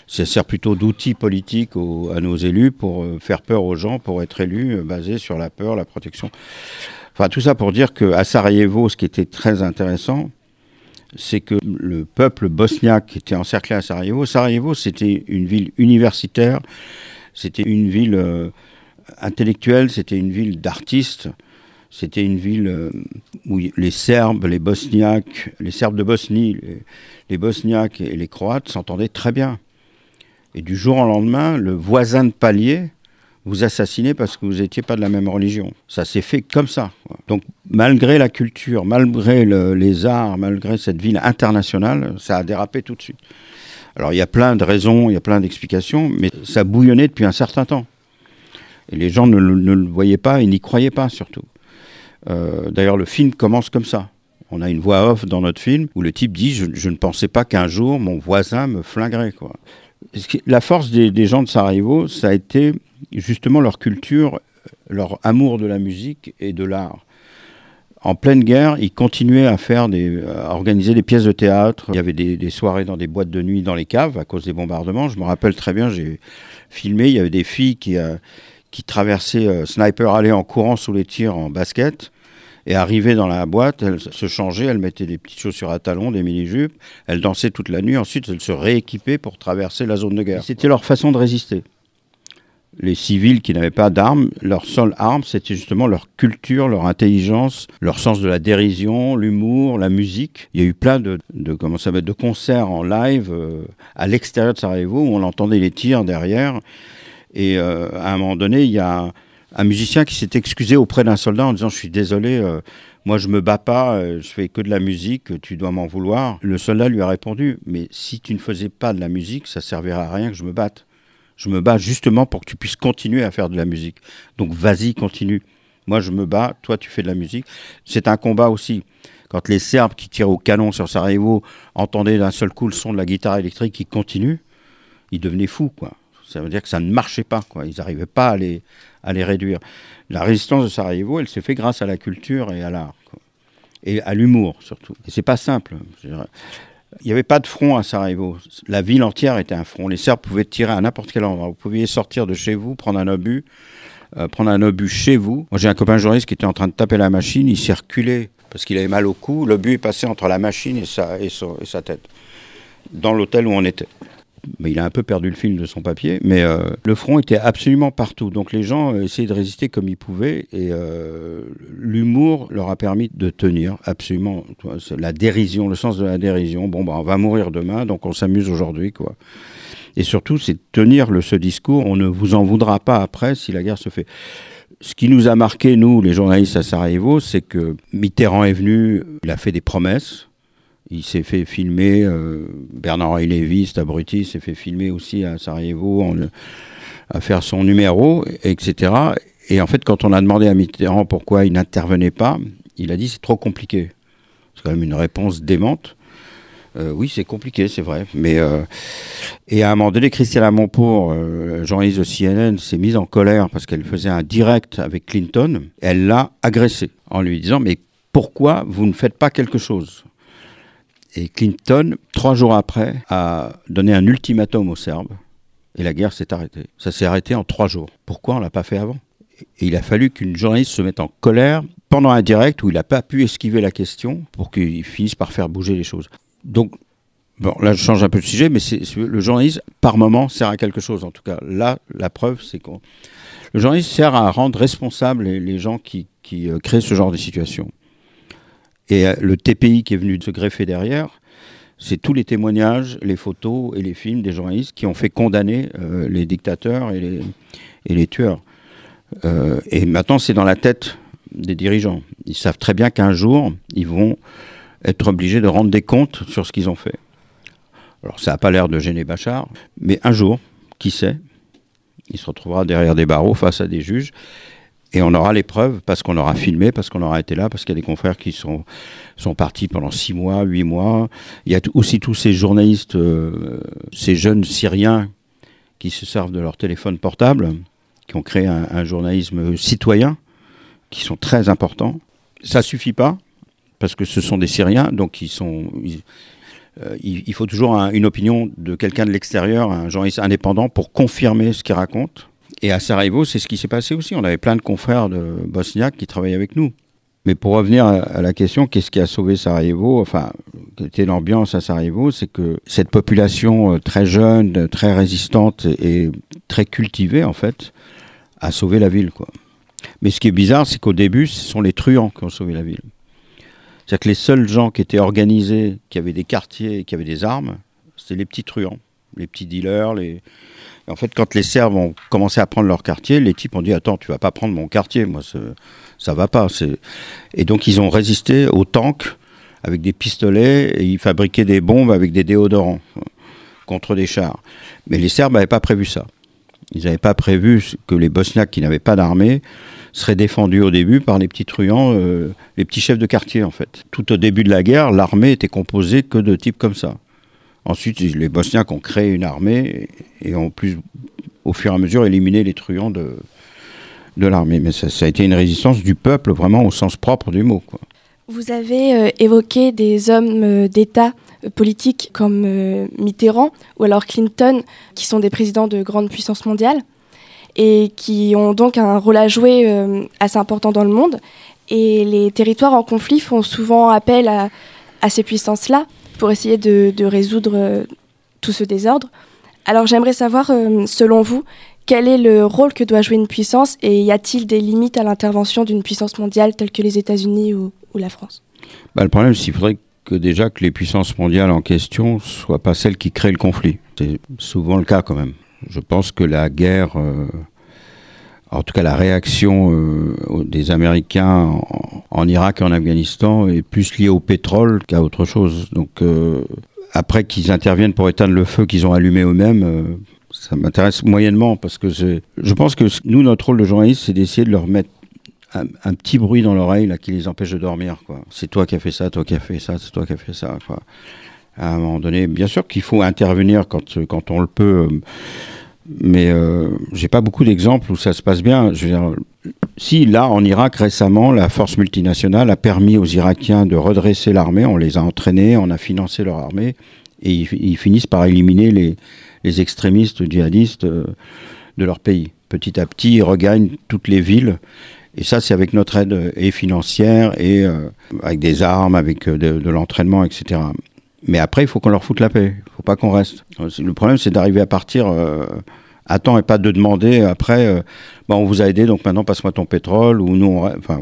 [0.09, 4.23] ça sert plutôt d'outil politique à nos élus pour euh, faire peur aux gens, pour
[4.23, 6.31] être élus, euh, basé sur la peur, la protection.
[7.13, 10.31] Enfin, tout ça pour dire qu'à Sarajevo, ce qui était très intéressant,
[11.15, 16.59] c'est que le peuple bosniaque était encerclé à Sarajevo, Sarajevo, c'était une ville universitaire,
[17.35, 18.49] c'était une ville euh,
[19.21, 21.29] intellectuelle, c'était une ville d'artistes,
[21.91, 22.91] c'était une ville
[23.45, 26.57] où les Serbes, les Bosniaques, les Serbes de Bosnie,
[27.29, 29.59] les Bosniaques et les Croates s'entendaient très bien.
[30.55, 32.89] Et du jour au lendemain, le voisin de palier
[33.45, 35.73] vous assassinez parce que vous n'étiez pas de la même religion.
[35.87, 36.91] Ça s'est fait comme ça.
[37.27, 42.95] Donc malgré la culture, malgré les arts, malgré cette ville internationale, ça a dérapé tout
[42.95, 43.19] de suite.
[43.95, 47.07] Alors il y a plein de raisons, il y a plein d'explications, mais ça bouillonnait
[47.07, 47.85] depuis un certain temps.
[48.91, 51.43] Et les gens ne, le voyaient pas et n'y croyaient pas surtout.
[52.29, 54.09] Euh, d'ailleurs le film commence comme ça.
[54.51, 57.27] On a une voix off dans notre film où le type dit je, ne pensais
[57.27, 59.33] pas qu'un jour mon voisin me flinguerait.
[60.45, 62.73] La force des, gens de Sarajevo, ça a été
[63.11, 64.39] justement leur culture,
[64.89, 67.05] leur amour de la musique et de l'art.
[68.01, 71.85] En pleine guerre, ils continuaient à faire des, à organiser des pièces de théâtre.
[71.89, 74.45] Il y avait des, soirées dans des boîtes de nuit dans les caves à cause
[74.45, 75.09] des bombardements.
[75.09, 76.21] Je me rappelle très bien, j'ai
[76.69, 77.09] filmé.
[77.09, 78.15] Il y avait des filles qui, euh,
[78.71, 82.11] qui traversaient euh, Sniper Alley en courant sous les tirs en basket.
[82.65, 86.11] Et arrivée dans la boîte, elle se changeait, elle mettait des petites chaussures à talons,
[86.11, 86.73] des mini-jupes,
[87.07, 90.43] elle dansait toute la nuit, ensuite elle se rééquipait pour traverser la zone de guerre.
[90.43, 91.63] C'était leur façon de résister.
[92.77, 97.67] Les civils qui n'avaient pas d'armes, leur seule arme, c'était justement leur culture, leur intelligence,
[97.81, 100.49] leur sens de la dérision, l'humour, la musique.
[100.53, 101.17] Il y a eu plein de,
[101.59, 103.63] comment ça va, de concerts en live euh,
[103.95, 106.59] à l'extérieur de Sarajevo où on entendait les tirs derrière.
[107.33, 109.13] Et euh, à un moment donné, il y a
[109.55, 112.61] un musicien qui s'est excusé auprès d'un soldat en disant je suis désolé, euh,
[113.05, 115.87] moi je me bats pas, euh, je fais que de la musique, tu dois m'en
[115.87, 116.37] vouloir.
[116.41, 119.61] Le soldat lui a répondu mais si tu ne faisais pas de la musique, ça
[119.61, 120.85] servirait à rien que je me batte.
[121.35, 123.97] Je me bats justement pour que tu puisses continuer à faire de la musique.
[124.37, 125.41] Donc vas-y, continue.
[125.87, 127.45] Moi je me bats, toi tu fais de la musique.
[127.85, 128.83] C'est un combat aussi.
[129.29, 131.43] Quand les Serbes qui tirent au canon sur Sarajevo
[131.75, 134.41] entendaient d'un seul coup le son de la guitare électrique qui continue,
[135.11, 135.93] ils devenaient fous quoi.
[136.29, 137.65] Ça veut dire que ça ne marchait pas quoi.
[137.65, 138.61] Ils n'arrivaient pas à les
[139.03, 139.59] à les réduire.
[140.09, 142.93] La résistance de Sarajevo, elle s'est faite grâce à la culture et à l'art.
[143.83, 144.93] Et à l'humour, surtout.
[145.07, 145.75] Et c'est pas simple.
[146.03, 146.11] Il
[147.05, 148.37] n'y avait pas de front à Sarajevo.
[148.67, 149.87] La ville entière était un front.
[149.87, 151.47] Les Serbes pouvaient tirer à n'importe quel endroit.
[151.47, 153.45] Vous pouviez sortir de chez vous, prendre un obus,
[154.17, 155.47] euh, prendre un obus chez vous.
[155.49, 157.47] Moi, j'ai un copain journaliste qui était en train de taper la machine.
[157.47, 159.45] Il s'est reculé parce qu'il avait mal au cou.
[159.45, 162.05] L'obus est passé entre la machine et sa, et sa tête
[162.91, 163.87] dans l'hôtel où on était
[164.59, 167.19] mais il a un peu perdu le fil de son papier, mais euh, le front
[167.19, 168.29] était absolument partout.
[168.29, 171.43] Donc les gens euh, essayaient de résister comme ils pouvaient, et euh,
[171.77, 174.43] l'humour leur a permis de tenir absolument.
[174.97, 176.67] La dérision, le sens de la dérision.
[176.67, 179.15] Bon, bah, on va mourir demain, donc on s'amuse aujourd'hui, quoi.
[179.95, 181.85] Et surtout, c'est tenir ce discours.
[181.85, 184.05] On ne vous en voudra pas après si la guerre se fait.
[184.81, 189.03] Ce qui nous a marqué, nous, les journalistes à Sarajevo, c'est que Mitterrand est venu,
[189.23, 190.28] il a fait des promesses
[190.91, 196.03] il s'est fait filmer, euh, Bernard-Henri Lévy, cet abruti, s'est fait filmer aussi à Sarajevo
[196.03, 196.15] en,
[197.09, 198.91] à faire son numéro, etc.
[199.49, 202.37] Et en fait, quand on a demandé à Mitterrand pourquoi il n'intervenait pas,
[202.77, 203.91] il a dit c'est trop compliqué.
[204.55, 205.95] C'est quand même une réponse démente.
[206.77, 208.05] Euh, oui, c'est compliqué, c'est vrai.
[208.13, 208.61] Mais euh,
[209.47, 213.49] et à un moment donné, Christiane Amonpour, euh, journaliste de CNN, s'est mise en colère
[213.49, 215.63] parce qu'elle faisait un direct avec Clinton.
[215.81, 217.79] Elle l'a agressé en lui disant mais
[218.11, 220.03] pourquoi vous ne faites pas quelque chose?
[221.15, 225.13] Et Clinton, trois jours après, a donné un ultimatum aux Serbes
[225.77, 226.67] et la guerre s'est arrêtée.
[226.77, 227.89] Ça s'est arrêté en trois jours.
[228.05, 228.97] Pourquoi on ne l'a pas fait avant?
[229.59, 232.73] Et il a fallu qu'une journaliste se mette en colère pendant un direct où il
[232.73, 236.09] n'a pas pu esquiver la question pour qu'il finisse par faire bouger les choses.
[236.43, 236.73] Donc,
[237.39, 238.59] bon, là je change un peu de sujet, mais
[238.97, 241.03] le journaliste, par moment, sert à quelque chose.
[241.03, 242.71] En tout cas, là, la preuve, c'est que
[243.53, 247.17] le journaliste sert à rendre responsables les, gens qui, qui euh, créent ce genre de
[247.17, 247.71] situation.
[248.89, 251.19] Et euh, le TPI qui est venu se greffer derrière,
[251.77, 255.69] c'est tous les témoignages, les photos et les films des journalistes qui ont fait condamner
[255.79, 257.21] euh, les dictateurs et les,
[257.85, 258.41] et les tueurs.
[259.25, 260.97] Euh, et maintenant, c'est dans la tête
[261.31, 262.01] des dirigeants.
[262.25, 264.17] Ils savent très bien qu'un jour, ils vont
[264.83, 266.95] être obligés de rendre des comptes sur ce qu'ils ont fait.
[268.03, 269.47] Alors, ça n'a pas l'air de gêner Bachar,
[269.79, 270.39] mais un jour,
[270.79, 271.17] qui sait,
[272.09, 274.11] il se retrouvera derrière des barreaux face à des juges
[274.91, 277.63] et on aura les preuves parce qu'on aura filmé, parce qu'on aura été là, parce
[277.63, 278.65] qu'il y a des confrères qui sont,
[279.17, 281.09] sont partis pendant six mois, huit mois.
[281.45, 283.59] Il y a aussi tous ces journalistes, euh,
[283.93, 285.09] ces jeunes Syriens
[285.77, 287.53] qui se servent de leur téléphone portable,
[288.07, 290.17] qui ont créé un, journalisme citoyen,
[290.89, 291.99] qui sont très importants.
[292.43, 293.17] Ça suffit pas,
[293.77, 295.71] parce que ce sont des Syriens, donc ils sont...
[296.81, 301.53] Euh, il, faut toujours une opinion de quelqu'un de l'extérieur, un journaliste indépendant, pour confirmer
[301.53, 302.28] ce qu'il raconte
[302.61, 304.15] et à Sarajevo, c'est ce qui s'est passé aussi.
[304.15, 306.73] On avait plein de confrères de bosniaques qui travaillaient avec nous.
[307.25, 309.99] Mais pour revenir à la question, qu'est-ce qui a sauvé Sarajevo?
[309.99, 310.31] Enfin,
[310.75, 312.11] quelle était l'ambiance à Sarajevo?
[312.11, 316.09] C'est que cette population euh, très jeune, très résistante et
[316.47, 317.73] très cultivée, en fait,
[318.39, 319.11] a sauvé la ville.
[319.11, 319.27] Quoi.
[320.01, 322.53] Mais ce qui est bizarre, c'est qu'au début, ce sont les truands qui ont sauvé
[322.53, 322.81] la ville.
[323.85, 327.23] C'est-à-dire que les seuls gens qui étaient organisés, qui avaient des quartiers, qui avaient des
[327.23, 327.57] armes,
[327.97, 328.77] c'était les petits truands,
[329.17, 330.21] les petits dealers, les,
[330.89, 333.73] en fait, quand les Serbes ont commencé à prendre leur quartier, les types ont dit
[333.73, 335.21] Attends, tu vas pas prendre mon quartier, moi,
[335.97, 336.47] ça va pas.
[337.33, 339.15] Et donc, ils ont résisté aux tanks
[339.63, 342.79] avec des pistolets et ils fabriquaient des bombes avec des déodorants
[343.65, 344.41] contre des chars.
[344.87, 346.05] Mais les Serbes n'avaient pas prévu ça.
[346.71, 349.41] Ils n'avaient pas prévu que les Bosniaques qui n'avaient pas d'armée
[349.91, 353.51] seraient défendus au début par les petits truands, euh, les petits chefs de quartier en
[353.51, 353.85] fait.
[353.91, 356.95] Tout au début de la guerre, l'armée était composée que de types comme ça.
[357.65, 359.87] Ensuite, les Bosniaques ont créé une armée
[360.21, 360.77] et ont plus,
[361.45, 363.17] au fur et à mesure, éliminé les truands de,
[364.17, 364.59] de l'armée.
[364.59, 367.63] Mais ça, a été une résistance du peuple, vraiment au sens propre du mot.
[368.27, 374.61] Vous avez euh, évoqué des hommes euh, d'État euh, politiques comme Mitterrand ou alors Clinton,
[374.93, 376.81] qui sont des présidents de grandes puissances mondiales
[377.55, 379.67] et qui ont donc un rôle à jouer
[380.19, 381.19] assez important dans le monde.
[381.67, 385.85] Et les territoires en conflit font souvent appel à ces puissances-là
[386.19, 387.83] pour essayer de, résoudre euh,
[388.41, 389.09] tout ce désordre.
[389.65, 391.43] Alors j'aimerais savoir, euh, selon vous,
[391.85, 395.03] quel est le rôle que doit jouer une puissance et y a-t-il des limites à
[395.03, 398.43] l'intervention d'une puissance mondiale telle que les États-Unis ou, la France?
[398.95, 402.19] Bah, Le problème, c'est qu'il faudrait que déjà que les puissances mondiales en question ne
[402.19, 403.79] soient pas celles qui créent le conflit.
[403.97, 405.33] C'est souvent le cas quand même.
[405.67, 406.97] Je pense que la guerre...
[406.97, 407.27] Euh,
[408.51, 411.61] en tout cas, la réaction euh, des Américains
[412.09, 415.69] en, Irak et en Afghanistan est plus liée au pétrole qu'à autre chose.
[415.71, 416.43] Donc, euh,
[416.93, 419.83] après qu'ils interviennent pour éteindre le feu qu'ils ont allumé eux-mêmes, euh,
[420.31, 424.45] ça m'intéresse moyennement parce que je pense que nous, notre rôle de journaliste, c'est d'essayer
[424.45, 424.89] de leur mettre
[425.53, 427.97] un, petit bruit dans l'oreille qui les empêche de dormir.
[428.29, 430.17] C'est toi qui as fait ça, toi qui as fait ça, c'est toi qui as
[430.17, 430.57] fait ça.
[431.57, 434.87] À un moment donné, bien sûr qu'il faut intervenir quand on le peut
[436.01, 438.73] mais euh, j'ai pas beaucoup d'exemples où ça se passe bien.
[438.73, 439.13] Je veux dire,
[439.77, 444.65] si là, en Irak récemment, la force multinationale a permis aux Irakiens de redresser l'armée,
[444.65, 446.75] on les a entraînés, on a financé leur armée,
[447.21, 448.95] et ils, finissent par éliminer les,
[449.43, 451.05] les extrémistes djihadistes euh,
[451.77, 452.31] de leur pays.
[452.49, 454.59] Petit à petit, ils regagnent toutes les villes.
[455.17, 457.89] Et ça, c'est avec notre aide euh, et financière et euh,
[458.23, 460.61] avec des armes, avec de, de l'entraînement, etc.
[461.27, 462.55] Mais après, il faut qu'on leur foute la paix.
[462.57, 463.45] Il faut pas qu'on reste.
[463.59, 465.45] Le problème, c'est d'arriver à partir euh,
[466.05, 467.67] à temps et pas de demander après.
[467.67, 467.81] Euh,
[468.27, 470.21] bon, on vous a aidé, donc maintenant passe-moi ton pétrole.
[470.21, 471.01] Ou nous, on, enfin,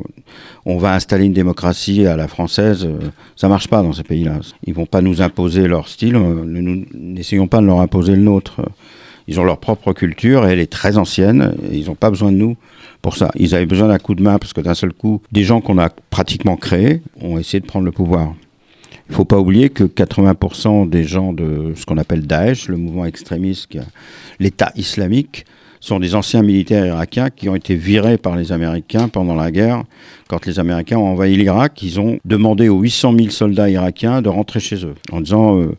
[0.66, 2.86] on va installer une démocratie à la française.
[2.86, 3.00] Euh,
[3.36, 4.40] ça marche pas dans ces pays-là.
[4.66, 6.18] Ils vont pas nous imposer leur style.
[6.94, 8.62] N'essayons pas de leur imposer le nôtre.
[9.28, 11.56] Ils ont leur propre culture et elle est très ancienne.
[11.72, 12.58] Et ils n'ont pas besoin de nous
[13.02, 13.30] pour ça.
[13.36, 15.78] Ils avaient besoin d'un coup de main parce que d'un seul coup, des gens qu'on
[15.78, 18.34] a pratiquement créés ont essayé de prendre le pouvoir.
[19.08, 22.76] Il ne faut pas oublier que 80% des gens de ce qu'on appelle Daesh, le
[22.76, 23.70] mouvement extrémiste,
[24.40, 25.46] l'État islamique,
[25.80, 29.84] sont des anciens militaires irakiens qui ont été virés par les Américains pendant la guerre.
[30.28, 34.28] Quand les Américains ont envahi l'Irak, ils ont demandé aux 800 000 soldats irakiens de
[34.28, 35.78] rentrer chez eux en disant euh,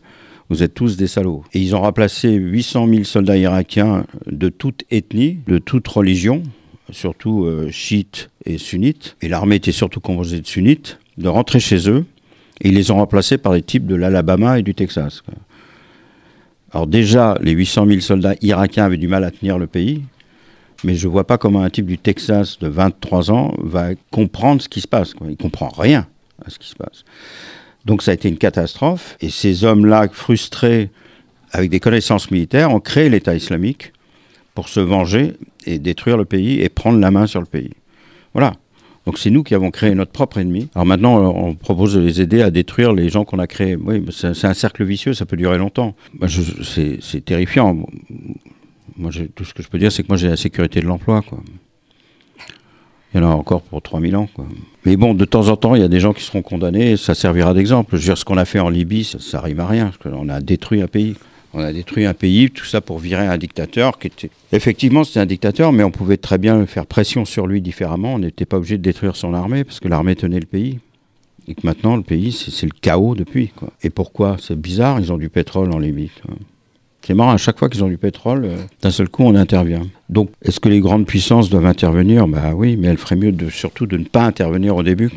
[0.49, 1.43] vous êtes tous des salauds.
[1.53, 6.41] Et ils ont remplacé 800 000 soldats irakiens de toute ethnie, de toute religion,
[6.89, 9.15] surtout euh, chiites et sunnites.
[9.21, 12.05] Et l'armée était surtout composée de sunnites, de rentrer chez eux
[12.61, 15.23] et ils les ont remplacés par les types de l'Alabama et du Texas.
[16.71, 20.03] Alors déjà, les 800 000 soldats irakiens avaient du mal à tenir le pays,
[20.83, 24.61] mais je ne vois pas comment un type du Texas de 23 ans va comprendre
[24.61, 25.13] ce qui se passe.
[25.21, 26.07] Il ne comprend rien
[26.45, 27.03] à ce qui se passe.
[27.85, 30.89] Donc ça a été une catastrophe, et ces hommes-là, frustrés
[31.51, 33.93] avec des connaissances militaires, ont créé l'État islamique
[34.53, 35.33] pour se venger
[35.65, 37.71] et détruire le pays et prendre la main sur le pays.
[38.33, 38.53] Voilà.
[39.09, 40.69] Donc c'est nous qui avons créé notre propre ennemi.
[40.75, 43.75] Alors maintenant, euh, on propose de les aider à détruire les gens qu'on a créés.
[43.75, 45.95] Oui, c'est un cercle vicieux, ça peut durer longtemps.
[46.27, 47.75] C'est terrifiant.
[48.97, 51.23] Moi, tout ce que je peux dire, c'est que moi, j'ai la sécurité de l'emploi.
[53.11, 54.29] Il y en a encore pour 3000 ans.
[54.85, 57.15] Mais bon, de temps en temps, il y a des gens qui seront condamnés, ça
[57.15, 57.95] servira d'exemple.
[57.95, 59.91] Je veux dire, ce qu'on a fait en Libye, ça, ça arrive à rien.
[60.03, 61.15] Parce on a détruit un pays.
[61.53, 64.29] On a détruit un pays, tout ça pour virer un dictateur qui était.
[64.51, 68.15] Effectivement, c'était un dictateur, mais on pouvait très bien faire pression sur lui différemment.
[68.15, 70.79] On n'était pas obligé de détruire son armée parce que l'armée tenait le pays.
[71.47, 73.47] Et que maintenant, le pays, c'est le chaos depuis.
[73.47, 73.69] Quoi.
[73.81, 74.37] Et pourquoi?
[74.39, 76.11] C'est bizarre, ils ont du pétrole en Libye.
[77.01, 79.81] C'est marrant, à chaque fois qu'ils ont du pétrole, euh, d'un seul coup, on intervient.
[80.09, 82.27] Donc, est-ce que les grandes puissances doivent intervenir?
[82.27, 85.09] Bah oui, mais elles feraient mieux de, surtout de ne pas intervenir au début.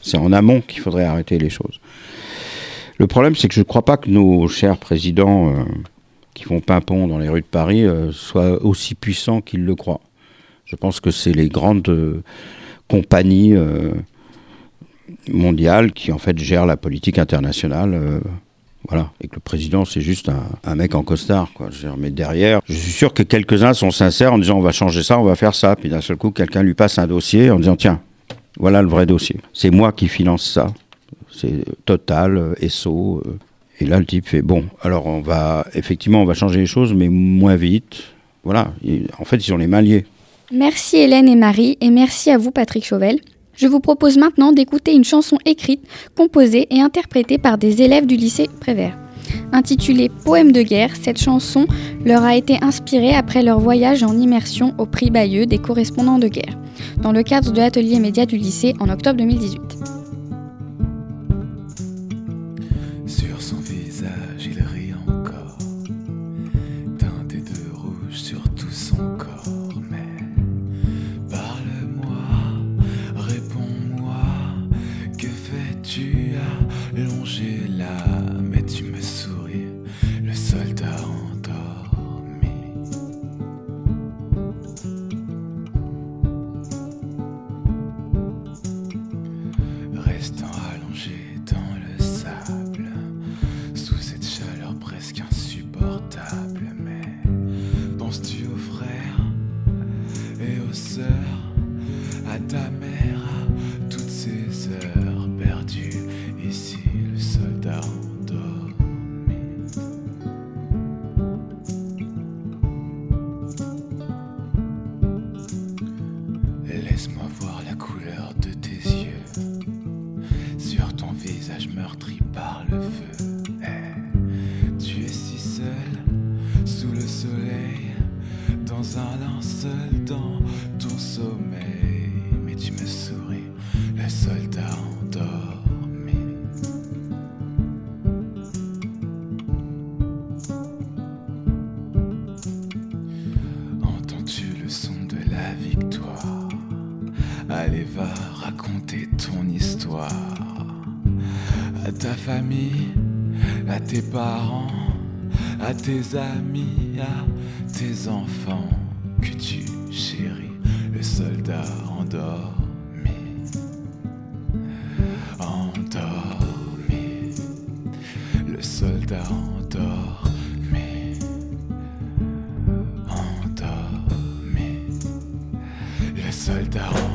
[0.00, 1.78] C'est en amont qu'il faudrait arrêter les choses.
[2.98, 5.64] Le problème, c'est que je ne crois pas que nos chers présidents euh,
[6.32, 10.00] qui font pimpon dans les rues de Paris euh, soient aussi puissants qu'ils le croient.
[10.64, 12.22] Je pense que c'est les grandes euh,
[12.88, 13.54] compagnies
[15.28, 18.20] mondiales qui en fait gèrent la politique internationale.
[18.88, 20.30] voilà, et que le président, c'est juste
[20.64, 21.50] un, mec en costard.
[21.54, 21.70] Quoi.
[21.96, 25.18] mais derrière, je suis sûr que quelques-uns sont sincères en disant on va changer ça,
[25.18, 25.76] on va faire ça.
[25.76, 28.00] Puis d'un seul coup, quelqu'un lui passe un dossier en disant tiens,
[28.58, 29.36] voilà le vrai dossier.
[29.52, 30.66] C'est moi qui finance ça
[31.36, 33.22] c'est Total, Esso.
[33.24, 33.38] Euh,
[33.80, 36.94] et là, le type fait bon, alors on va effectivement, on va changer les choses,
[36.94, 38.04] mais moins vite.
[38.44, 38.72] Voilà,
[39.18, 40.04] en fait, ils ont les mains liées.
[40.52, 43.18] Merci Hélène et Marie, et merci à vous Patrick Chauvel.
[43.56, 45.80] Je vous propose maintenant d'écouter une chanson écrite,
[46.16, 48.98] composée et interprétée par des élèves du lycée Prévert.
[49.52, 51.66] Intitulée Poème de guerre, cette chanson
[52.04, 56.28] leur a été inspirée après leur voyage en immersion au prix Bayeux des correspondants de
[56.28, 56.58] guerre,
[57.02, 60.03] dans le cadre de l'atelier média du lycée en octobre 2018.
[63.44, 64.62] son visage et le
[155.84, 158.70] tes amis, à tes enfants
[159.20, 160.50] que tu chéris.
[160.90, 161.62] Le soldat
[162.00, 163.10] endormi,
[168.46, 171.18] le soldat endormi,
[173.10, 174.78] endormi,
[176.16, 177.13] le soldat endormi.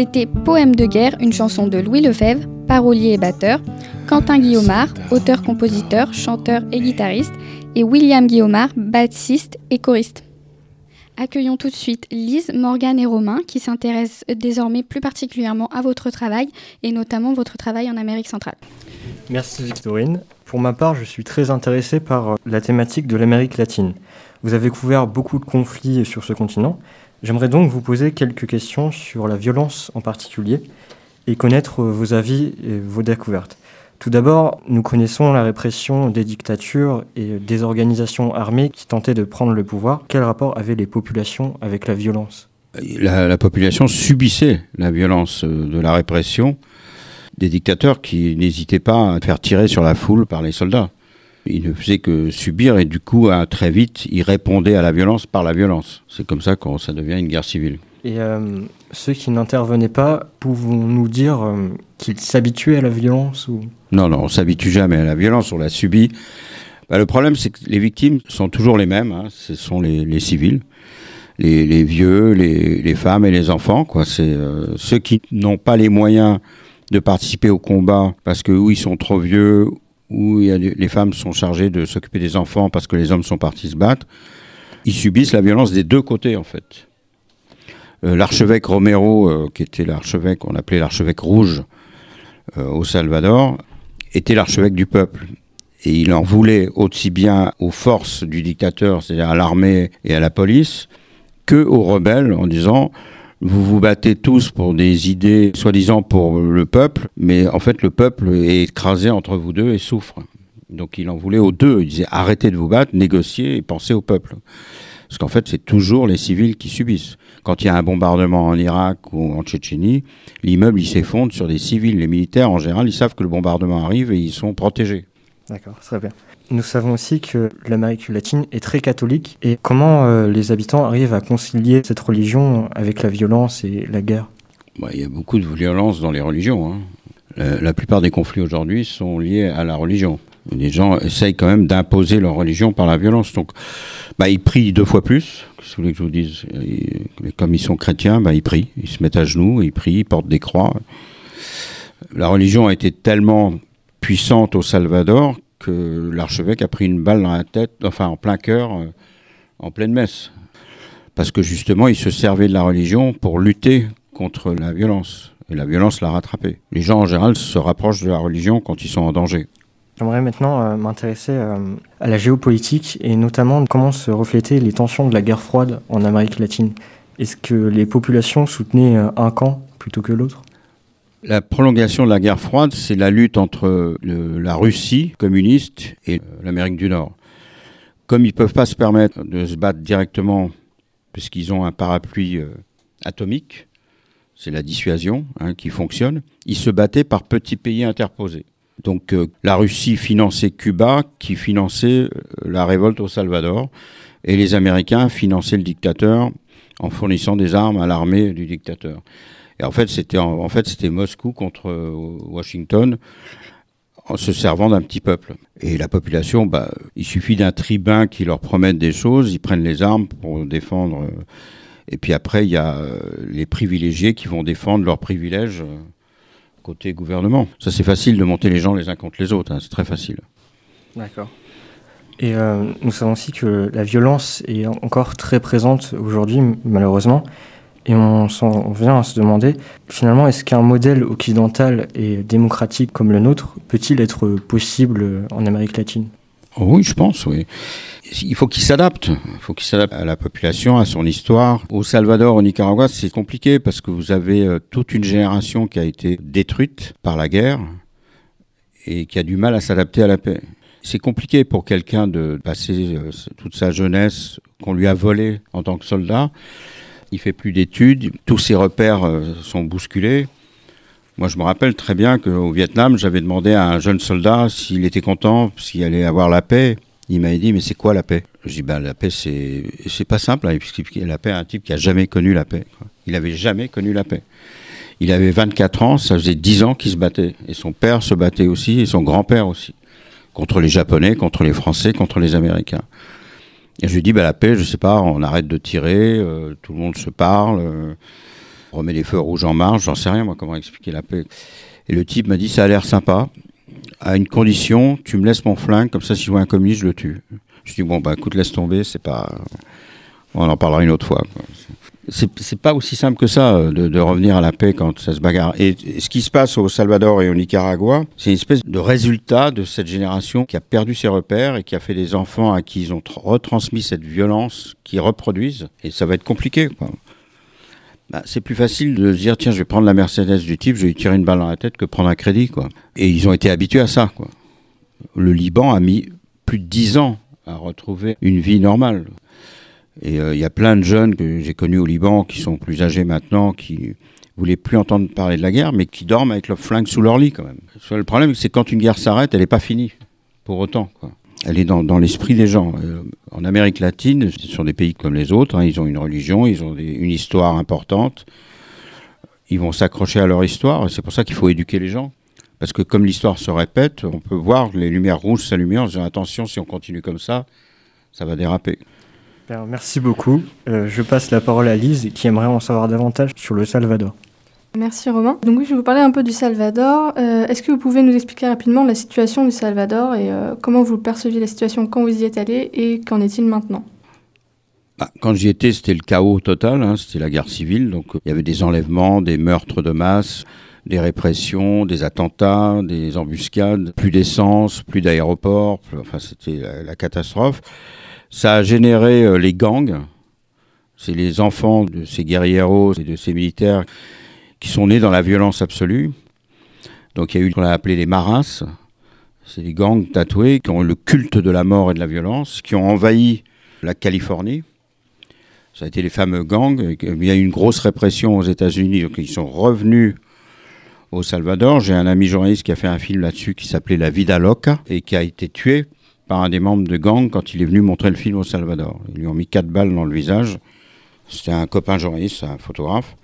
[0.00, 3.60] C'était Poème de guerre, une chanson de Louis Lefebvre, parolier et batteur,
[4.06, 7.34] Quentin Guillaumard, auteur-compositeur, chanteur et guitariste,
[7.74, 10.24] et William Guillaumard, bassiste et choriste.
[11.18, 16.08] Accueillons tout de suite Lise, Morgane et Romain qui s'intéressent désormais plus particulièrement à votre
[16.08, 16.48] travail
[16.82, 18.56] et notamment votre travail en Amérique centrale.
[19.28, 20.22] Merci Victorine.
[20.46, 23.92] Pour ma part, je suis très intéressé par la thématique de l'Amérique latine.
[24.42, 26.78] Vous avez couvert beaucoup de conflits sur ce continent.
[27.22, 30.62] J'aimerais donc vous poser quelques questions sur la violence en particulier
[31.26, 33.58] et connaître euh, vos avis et vos découvertes.
[33.98, 39.24] Tout d'abord, nous connaissons la répression des dictatures et des organisations armées qui tentaient de
[39.24, 40.04] prendre le pouvoir.
[40.08, 42.48] Quel rapport avaient les populations avec la violence?
[42.82, 46.56] La, la population subissait la violence euh, de la répression
[47.36, 50.90] des dictateurs qui n'hésitaient pas à faire tirer sur la foule par les soldats.
[51.46, 54.92] Ils ne faisaient que subir et du coup, à- très vite, ils répondaient à la
[54.92, 56.02] violence par la violence.
[56.08, 57.78] C'est comme ça que ça devient une guerre civile.
[58.04, 58.60] Et euh,
[58.92, 61.68] ceux qui n'intervenaient pas, pouvons-nous dire euh,
[61.98, 63.60] qu'ils s'habituaient à la violence ou...
[63.92, 66.10] Non, non, on s'habitue jamais à la violence, on la subit.
[66.88, 69.12] Bah, le problème, c'est que les victimes sont toujours les mêmes.
[69.12, 69.24] hein.
[69.28, 70.60] Ce sont les, les civils,
[71.38, 73.84] les, les vieux, les, les femmes et les enfants.
[73.84, 74.04] Quoi.
[74.04, 76.38] C'est euh, ceux qui n'ont pas les moyens
[76.90, 79.66] de participer au combat parce que ou ils sont trop vieux,
[80.10, 83.68] des- les femmes sont chargées de s'occuper des enfants parce que les hommes sont partis
[83.68, 84.06] se battre.
[84.84, 86.86] Ils subissent la violence des deux côtés, en fait.
[88.04, 91.62] Euh, l'archevêque Romero, euh, qui était l'archevêque, on appelait l'archevêque rouge
[92.56, 93.58] euh, au Salvador,
[94.14, 95.26] était l'archevêque du peuple.
[95.84, 100.20] Et il en voulait aussi bien aux forces du dictateur, c'est-à-dire à l'armée et à
[100.20, 100.88] la police,
[101.46, 102.90] que aux rebelles en disant
[103.40, 107.90] vous vous battez tous pour des idées soi-disant pour le peuple, mais en fait le
[107.90, 110.16] peuple est écrasé entre vous deux et souffre.
[110.68, 111.80] Donc il en voulait aux deux.
[111.80, 114.36] Il disait arrêtez de vous battre, négociez et pensez au peuple.
[115.08, 117.16] Parce qu'en fait, c'est toujours les civils qui subissent.
[117.42, 120.04] Quand il y a un bombardement en Irak ou en Tchétchénie,
[120.44, 121.98] l'immeuble il s'effondre sur des civils.
[121.98, 125.06] Les militaires, en général, ils savent que le bombardement arrive et ils sont protégés.
[125.48, 126.10] D'accord, très bien.
[126.50, 129.38] Nous savons aussi que l'Amérique latine est très catholique.
[129.42, 134.02] Et comment euh, les habitants arrivent à concilier cette religion avec la violence et la
[134.02, 134.28] guerre?
[134.80, 136.72] Ouais, il y a beaucoup de violence dans les religions.
[136.72, 136.78] hein.
[137.36, 140.18] La, la plupart des conflits aujourd'hui sont liés à la religion.
[140.50, 143.32] Les gens essayent quand même d'imposer leur religion par la violence.
[143.32, 143.50] Donc,
[144.18, 145.44] bah, ils prient deux fois plus.
[145.62, 148.68] Si vous voulez que je vous dise, Ils- comme ils sont chrétiens, bah, ils prient.
[148.82, 150.74] Ils se mettent à genoux, ils prient, ils portent des croix.
[152.16, 153.54] La religion a été tellement
[154.00, 158.36] puissante au Salvador que l'archevêque a pris une balle dans la tête, enfin en plein
[158.36, 158.86] cœur, euh,
[159.60, 160.32] en pleine messe.
[161.14, 165.32] Parce que justement, il se servait de la religion pour lutter contre la violence.
[165.50, 166.60] Et la violence l'a rattrapé.
[166.72, 169.48] Les gens en général se rapprochent de la religion quand ils sont en danger.
[169.98, 171.56] J'aimerais maintenant euh, m'intéresser euh,
[172.00, 176.04] à la géopolitique et notamment comment se reflétaient les tensions de la guerre froide en
[176.04, 176.72] Amérique latine.
[177.18, 180.40] Est-ce que les populations soutenaient un camp plutôt que l'autre?
[181.22, 186.42] La prolongation de la guerre froide, c'est la lutte entre la Russie communiste et euh,
[186.42, 187.12] l'Amérique du Nord.
[188.06, 190.50] Comme ils ne peuvent pas se permettre de se battre directement,
[191.12, 192.48] puisqu'ils ont un parapluie euh,
[193.04, 193.68] atomique,
[194.34, 198.46] c'est la dissuasion hein, qui fonctionne, ils se battaient par petits pays interposés.
[198.82, 202.08] Donc euh, la Russie finançait Cuba, qui finançait
[202.46, 203.68] la révolte au Salvador,
[204.24, 206.30] et les Américains finançaient le dictateur
[206.78, 209.02] en fournissant des armes à l'armée du dictateur.
[209.60, 211.70] Et en fait, c'était Moscou contre
[212.28, 212.96] Washington
[214.06, 215.34] en se servant d'un petit peuple.
[215.60, 219.62] Et la population, bah, il suffit d'un tribun qui leur promette des choses, ils prennent
[219.62, 221.06] les armes pour défendre.
[221.88, 222.80] Et puis après, il y a
[223.28, 225.62] les privilégiés qui vont défendre leurs privilèges
[226.62, 227.46] côté gouvernement.
[227.58, 229.84] Ça, c'est facile de monter les gens les uns contre les autres, hein, c'est très
[229.84, 230.20] facile.
[230.96, 231.28] D'accord.
[232.18, 237.24] Et euh, nous savons aussi que la violence est encore très présente aujourd'hui, malheureusement.
[237.86, 239.56] Et on, on vient à se demander,
[239.88, 245.76] finalement, est-ce qu'un modèle occidental et démocratique comme le nôtre peut-il être possible en Amérique
[245.76, 246.08] latine?
[246.56, 247.46] Oh Oui, je pense, oui.
[248.22, 249.08] Il faut qu'il s'adapte.
[249.08, 251.64] Il faut qu'il s'adapte à la population, à son histoire.
[251.70, 255.78] Au Salvador, au Nicaragua, c'est compliqué parce que vous avez euh, toute une génération qui
[255.78, 257.60] a été détruite par la guerre
[258.86, 260.40] et qui a du mal à s'adapter à la paix.
[260.82, 265.62] C'est compliqué pour quelqu'un de passer euh, toute sa jeunesse qu'on lui a volée en
[265.62, 266.30] tant que soldat.
[267.12, 270.28] Il fait plus d'études, tous ses repères euh, sont bousculés.
[271.18, 274.84] Moi, je me rappelle très bien qu'au Vietnam, j'avais demandé à un jeune soldat s'il
[274.84, 276.76] était content, s'il allait avoir la paix.
[277.08, 278.22] Il m'avait dit, mais c'est quoi la paix?
[278.44, 280.56] Je dis, ben, la paix, c'est, c'est pas simple hein,
[281.04, 282.64] la paix un type qui a jamais connu la paix.
[283.06, 284.22] Il avait jamais connu la paix.
[285.00, 287.34] Il avait 24 ans, ça faisait 10 ans qu'il se battait.
[287.48, 289.74] Et son père se battait aussi, et son grand-père aussi
[290.32, 292.82] contre les Japonais, contre les Français, contre les Américains.
[293.82, 296.54] Et je lui dis, bah, la paix, je sais pas, on arrête de tirer, euh,
[296.62, 297.94] tout le monde se parle, euh,
[298.72, 301.24] on remet les feux rouges en marche, j'en sais rien, moi, comment expliquer la paix.
[301.88, 303.28] Et le type m'a dit, ça a l'air sympa,
[304.00, 306.80] à une condition, tu me laisses mon flingue, comme ça, si je vois un communiste,
[306.80, 307.22] je le tue.
[307.64, 309.30] Je dis, bon, bah, écoute, laisse tomber, c'est pas.
[310.34, 311.24] On en parlera une autre fois
[312.10, 315.20] c'est pas aussi simple que ça euh, de, revenir à la paix quand ça se
[315.20, 315.54] bagarre.
[315.58, 319.50] Et, ce qui se passe au Salvador et au Nicaragua, c'est une espèce de résultat
[319.50, 322.62] de cette génération qui a perdu ses repères et qui a fait des enfants à
[322.62, 325.68] qui ils ont retransmis cette violence qui reproduisent.
[325.82, 326.68] Et ça va être compliqué.
[328.10, 330.76] Bah, c'est plus facile de se dire tiens je vais prendre la Mercedes du type,
[330.76, 332.68] je vais lui tirer une balle dans la tête que prendre un crédit quoi.
[332.96, 334.28] Et ils ont été habitués à ça quoi.
[335.14, 336.08] Le Liban a mis
[336.44, 339.06] plus de dix ans à retrouver une vie normale.
[340.02, 342.56] Et il euh, y a plein de jeunes que j'ai connus au Liban qui sont
[342.56, 343.94] plus âgés maintenant, qui
[344.36, 347.18] voulaient plus entendre parler de la guerre, mais qui dorment avec leur flingue sous leur
[347.18, 347.60] lit quand même.
[347.90, 349.92] Le problème, c'est quand une guerre s'arrête, elle n'est pas finie,
[350.44, 350.90] pour autant.
[351.44, 352.74] Elle est dans, l'esprit des gens.
[352.82, 355.98] Euh, en Amérique latine, ce sont des pays comme les autres, hein, ils ont une
[355.98, 358.26] religion, ils ont une histoire importante,
[359.50, 362.12] ils vont s'accrocher à leur histoire, c'est pour ça qu'il faut éduquer les gens.
[362.58, 366.04] Parce que comme l'histoire se répète, on peut voir les lumières rouges s'allumer en disant
[366.04, 367.46] attention, si on continue comme ça,
[368.12, 368.78] ça va déraper
[369.66, 370.42] merci beaucoup.
[370.68, 374.14] Euh, je passe la parole à Lise qui aimerait en savoir davantage sur le Salvador.
[374.78, 375.38] Merci Romain.
[375.44, 377.12] Donc oui, je vais vous parler un peu du Salvador.
[377.18, 380.82] Euh, est-ce que vous pouvez nous expliquer rapidement la situation du Salvador et euh, comment
[380.82, 383.84] vous perceviez la situation quand vous y êtes allé et qu'en est-il maintenant?
[384.96, 388.28] Bah, quand j'y étais, c'était le chaos total, hein, c'était la guerre civile, donc il
[388.28, 390.44] y avait des enlèvements, des meurtres de masse,
[390.86, 397.60] des répressions, des attentats, des embuscades, plus d'essence, plus d'aéroports, enfin c'était la catastrophe.
[398.30, 400.02] Ça a généré euh, les gangs.
[400.96, 403.84] C'est les enfants de ces guerrieros et de ces militaires
[404.60, 406.12] qui sont nés dans la violence absolue.
[407.16, 408.62] Donc il y a eu ce qu'on a appelé les maras.
[409.44, 412.62] C'est les gangs tatoués qui ont le culte de la mort et de la violence,
[412.62, 413.42] qui ont envahi
[413.82, 414.62] la Californie.
[415.74, 416.96] Ça a été les fameux gangs.
[417.02, 420.14] Il y a eu une grosse répression aux États-Unis, donc ils sont revenus
[421.10, 421.80] au Salvador.
[421.80, 424.78] J'ai un ami journaliste qui a fait un film là-dessus qui s'appelait La Vida Loca
[424.88, 425.86] et qui a été tué
[426.30, 429.00] par un des membres de gang quand il est venu montrer le film au Salvador.
[429.08, 430.60] Ils lui ont mis quatre balles dans le visage.
[431.28, 433.16] C'était un copain journaliste, un photographe.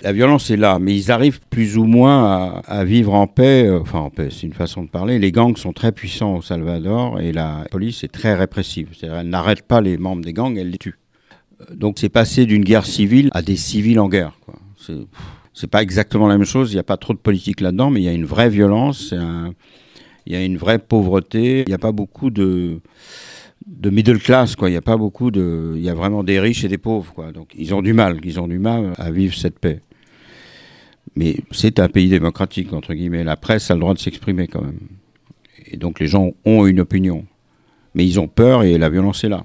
[0.00, 3.66] La violence est là, mais ils arrivent plus ou moins à, vivre en paix.
[3.66, 5.18] Euh, enfin, en paix, c'est une façon de parler.
[5.18, 8.88] Les gangs sont très puissants au Salvador et la police est très répressive.
[8.98, 10.98] C'est-à-dire, elle n'arrête pas les membres des gangs, elle les tue.
[11.60, 14.32] Euh, donc, c'est passé d'une guerre civile à des civils en guerre.
[15.52, 16.72] C'est pas exactement la même chose.
[16.72, 19.12] Il n'y a pas trop de politique là-dedans, mais il y a une vraie violence.
[20.30, 21.62] Il y a une vraie pauvreté.
[21.62, 22.80] Il n'y a pas beaucoup de
[23.66, 24.68] middle class quoi.
[24.68, 27.32] Il n'y a pas beaucoup de il y a vraiment des riches et des pauvres
[27.32, 29.80] donc ils ont du mal ils ont du mal à vivre cette paix.
[31.16, 33.24] Mais c'est un pays démocratique entre guillemets.
[33.24, 34.78] La presse a le droit de s'exprimer quand même.
[35.66, 37.24] Et donc les gens ont une opinion.
[37.94, 39.44] Mais ils ont peur et la violence est là.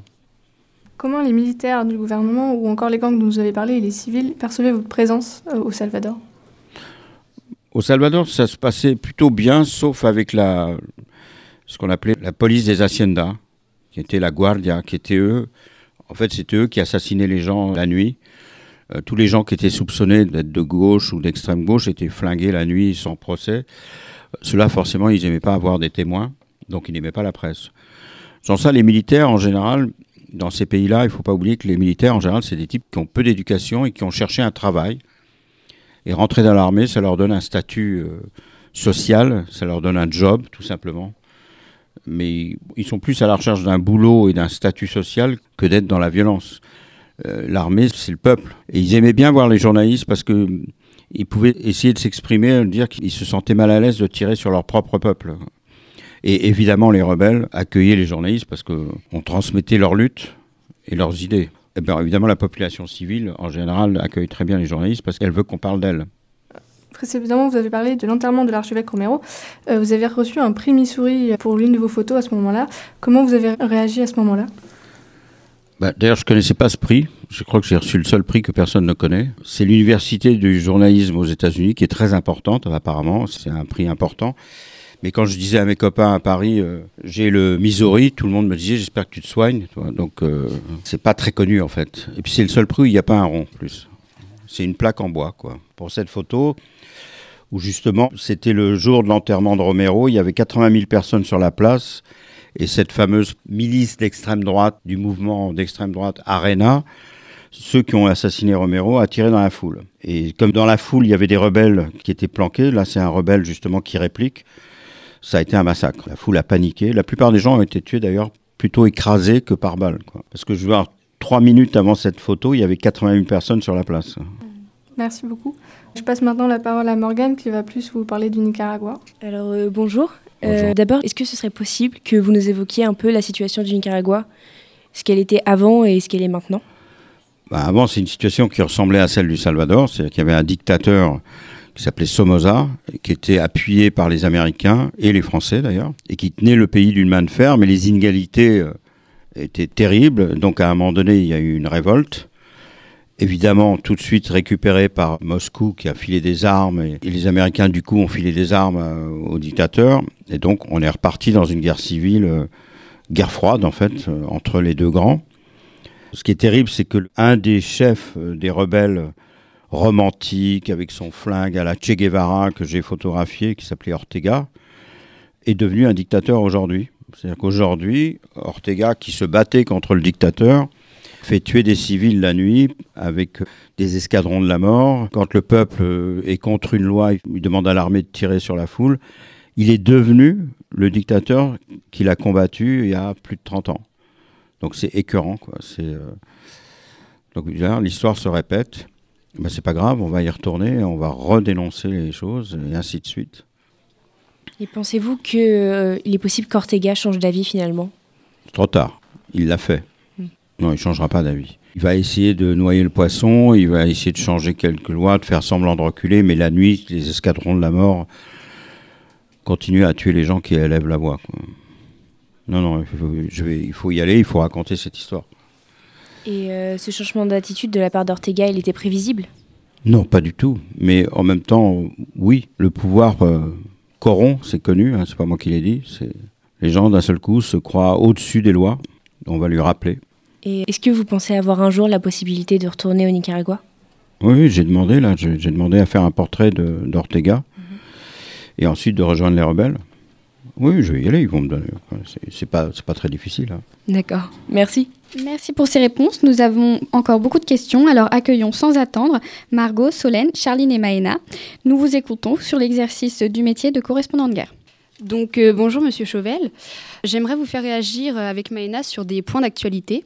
[0.97, 3.91] Comment les militaires du gouvernement ou encore les gangs dont vous avez parlé et les
[3.91, 6.17] civils percevaient votre présence euh, au Salvador?
[7.75, 10.77] Au Salvador, ça se passait plutôt bien, sauf avec la,
[11.65, 13.35] ce qu'on appelait la police des haciendas,
[13.91, 15.49] qui était la Guardia, qui étaient eux.
[16.07, 18.17] En fait, c'était eux qui assassinaient les gens la nuit.
[18.95, 22.53] Euh, tous les gens qui étaient soupçonnés d'être de gauche ou d'extrême gauche étaient flingués
[22.53, 23.65] la nuit sans procès.
[24.41, 26.33] Cela, forcément, ils n'aimaient pas avoir des témoins,
[26.69, 27.71] donc ils n'aimaient pas la presse.
[28.41, 29.89] Sans ça, les militaires, en général,
[30.31, 32.67] Dans ces pays-là, il ne faut pas oublier que les militaires, en général, c'est des
[32.67, 34.99] types qui ont peu d'éducation et qui ont cherché un travail.
[36.05, 38.21] Et rentrer dans l'armée, ça leur donne un statut euh,
[38.73, 41.13] social, ça leur donne un job, tout simplement.
[42.05, 45.87] Mais ils sont plus à la recherche d'un boulot et d'un statut social que d'être
[45.87, 46.61] dans la violence.
[47.25, 48.55] Euh, l'armée, c'est le peuple.
[48.71, 50.47] Et ils aimaient bien voir les journalistes parce que
[51.11, 54.49] ils pouvaient essayer de s'exprimer, dire qu'ils se sentaient mal à l'aise de tirer sur
[54.49, 55.35] leur propre peuple.
[56.23, 60.35] Et évidemment, les rebelles accueillaient les journalistes parce qu'on transmettait leur lutte
[60.87, 61.49] et leurs idées.
[61.75, 65.31] Et bien évidemment, la population civile, en général, accueille très bien les journalistes parce qu'elle
[65.31, 66.05] veut qu'on parle d'elle.
[66.93, 69.21] Précédemment, vous avez parlé de l'enterrement de l'archevêque Romero.
[69.69, 72.67] Euh, vous avez reçu un prix Missouri pour l'une de vos photos à ce moment-là.
[73.01, 74.45] Comment vous avez réagi à ce moment-là?
[75.81, 77.07] Bah, D'ailleurs, je ne connaissais pas ce prix.
[77.29, 79.31] Je crois que j'ai reçu le seul prix que personne ne connaît.
[79.43, 83.27] C'est l'université du journalisme aux États-Unis qui est très importante, apparemment.
[83.27, 84.35] C'est un prix important.
[85.03, 88.31] Mais quand je disais à mes copains à Paris, euh, j'ai le Missouri, tout le
[88.31, 89.67] monde me disait j'espère que tu te soignes.
[89.91, 90.49] Donc euh,
[90.83, 92.07] c'est pas très connu en fait.
[92.17, 93.87] Et puis c'est le seul prix où il n'y a pas un rond plus.
[94.47, 95.59] C'est une plaque en bois quoi.
[95.75, 96.55] Pour cette photo,
[97.51, 101.25] où justement c'était le jour de l'enterrement de Romero, il y avait 80 000 personnes
[101.25, 102.03] sur la place.
[102.57, 106.85] Et cette fameuse milice d'extrême droite, du mouvement d'extrême droite Arena,
[107.51, 109.83] ceux qui ont assassiné Romero a tiré dans la foule.
[110.01, 112.99] Et comme dans la foule, il y avait des rebelles qui étaient planqués, là c'est
[112.99, 114.45] un rebelle justement qui réplique
[115.25, 116.07] ça a été un massacre.
[116.07, 116.93] La foule a paniqué.
[116.93, 119.97] La plupart des gens ont été tués d'ailleurs plutôt écrasés que par balle.
[120.29, 120.87] Parce que je vois,
[121.19, 124.17] trois minutes avant cette photo, il y avait 81 personnes sur la place.
[124.97, 125.55] Merci beaucoup.
[125.95, 128.99] Je passe maintenant la parole à Morgane qui va plus vous parler du Nicaragua.
[129.21, 130.13] Alors euh, bonjour.
[130.43, 133.63] Euh, d'abord, est-ce que ce serait possible que vous nous évoquiez un peu la situation
[133.63, 134.25] du Nicaragua,
[134.93, 136.61] ce qu'elle était avant et ce qu'elle est maintenant?
[137.49, 140.37] Bah, Avant, c'est une situation qui ressemblait à celle du Salvador, c'est-à-dire qu'il y avait
[140.37, 141.19] un dictateur
[141.75, 142.69] qui s'appelait Somoza,
[143.03, 146.93] qui était appuyé par les Américains et les Français d'ailleurs, et qui tenait le pays
[146.93, 148.73] d'une main de fer, mais les inégalités euh,
[149.35, 150.39] étaient terribles.
[150.39, 152.29] Donc à un moment donné, il y a eu une révolte.
[153.19, 157.69] Évidemment, tout de suite récupérée par Moscou qui a filé des armes et, les Américains
[157.69, 160.01] du coup ont filé des armes euh, aux dictateurs.
[160.29, 162.45] Et donc on est reparti dans une guerre civile, euh,
[163.11, 165.21] guerre froide en fait, entre les deux grands.
[166.13, 169.11] Ce qui est terrible, c'est que un des chefs des rebelles
[169.69, 174.47] romantique avec son flingue à la Che Guevara que j'ai photographié, qui s'appelait Ortega,
[175.45, 176.89] est devenu un dictateur aujourd'hui.
[177.15, 180.67] C'est-à-dire qu'aujourd'hui, Ortega, qui se battait contre le dictateur,
[181.21, 183.39] fait tuer des civils la nuit avec
[183.77, 185.09] des escadrons de la mort.
[185.11, 188.67] Quand le peuple est contre une loi, il demande à l'armée de tirer sur la
[188.67, 188.99] foule.
[189.57, 191.57] Il est devenu le dictateur
[191.91, 193.81] qu'il a combattu il y a plus de 30 ans.
[194.61, 195.37] Donc c'est écœurant.
[195.37, 195.55] Quoi.
[195.61, 198.87] C'est, euh, l'histoire se répète.
[199.37, 202.99] Ben, c'est pas grave, on va y retourner, on va redénoncer les choses et ainsi
[202.99, 203.45] de suite.
[204.59, 207.89] Et pensez-vous qu'il euh, est possible qu'Ortega change d'avis finalement?
[208.53, 209.01] Trop tard,
[209.33, 209.83] il l'a fait.
[210.17, 210.27] Hmm.
[210.59, 211.57] Non, il changera pas d'avis.
[211.75, 215.25] Il va essayer de noyer le poisson, il va essayer de changer quelques lois, de
[215.25, 218.07] faire semblant de reculer, mais la nuit, les escadrons de la mort
[219.43, 221.19] continuent à tuer les gens qui élèvent la voix.
[222.47, 225.25] Non, non, il faut, je vais, il faut y aller, il faut raconter cette histoire.
[226.25, 229.25] Et euh, ce changement d'attitude de la part d'Ortega, il était prévisible?
[229.85, 230.57] Non, pas du tout.
[230.77, 231.83] Mais en même temps,
[232.15, 233.55] oui, le pouvoir euh,
[233.99, 235.83] corrompt, c'est connu, hein, c'est pas moi qui l'ai dit.
[236.61, 238.79] Les gens, d'un seul coup, se croient au-dessus des lois.
[239.27, 239.99] On va lui rappeler.
[240.43, 243.61] Et est-ce que vous pensez avoir un jour la possibilité de retourner au Nicaragua?
[244.21, 247.43] Oui, j'ai demandé, là, j'ai demandé à faire un portrait d'Ortega.
[247.57, 247.77] Mhm.
[248.59, 249.77] Et ensuite de rejoindre les rebelles.
[250.57, 251.67] Oui, je vais y aller, ils vont me donner.
[252.31, 253.51] C'est pas, pas très difficile.
[253.51, 253.61] Hein.
[253.87, 254.89] D'accord, merci.
[255.23, 256.23] Merci pour ces réponses.
[256.23, 259.19] Nous avons encore beaucoup de questions, alors accueillons sans attendre
[259.51, 261.19] Margot, Solène, Charline et Maëna.
[261.65, 264.53] Nous vous écoutons sur l'exercice du métier de correspondant de guerre.
[265.01, 266.51] Donc euh, bonjour Monsieur Chauvel.
[267.03, 270.05] J'aimerais vous faire réagir euh, avec Maëna sur des points d'actualité.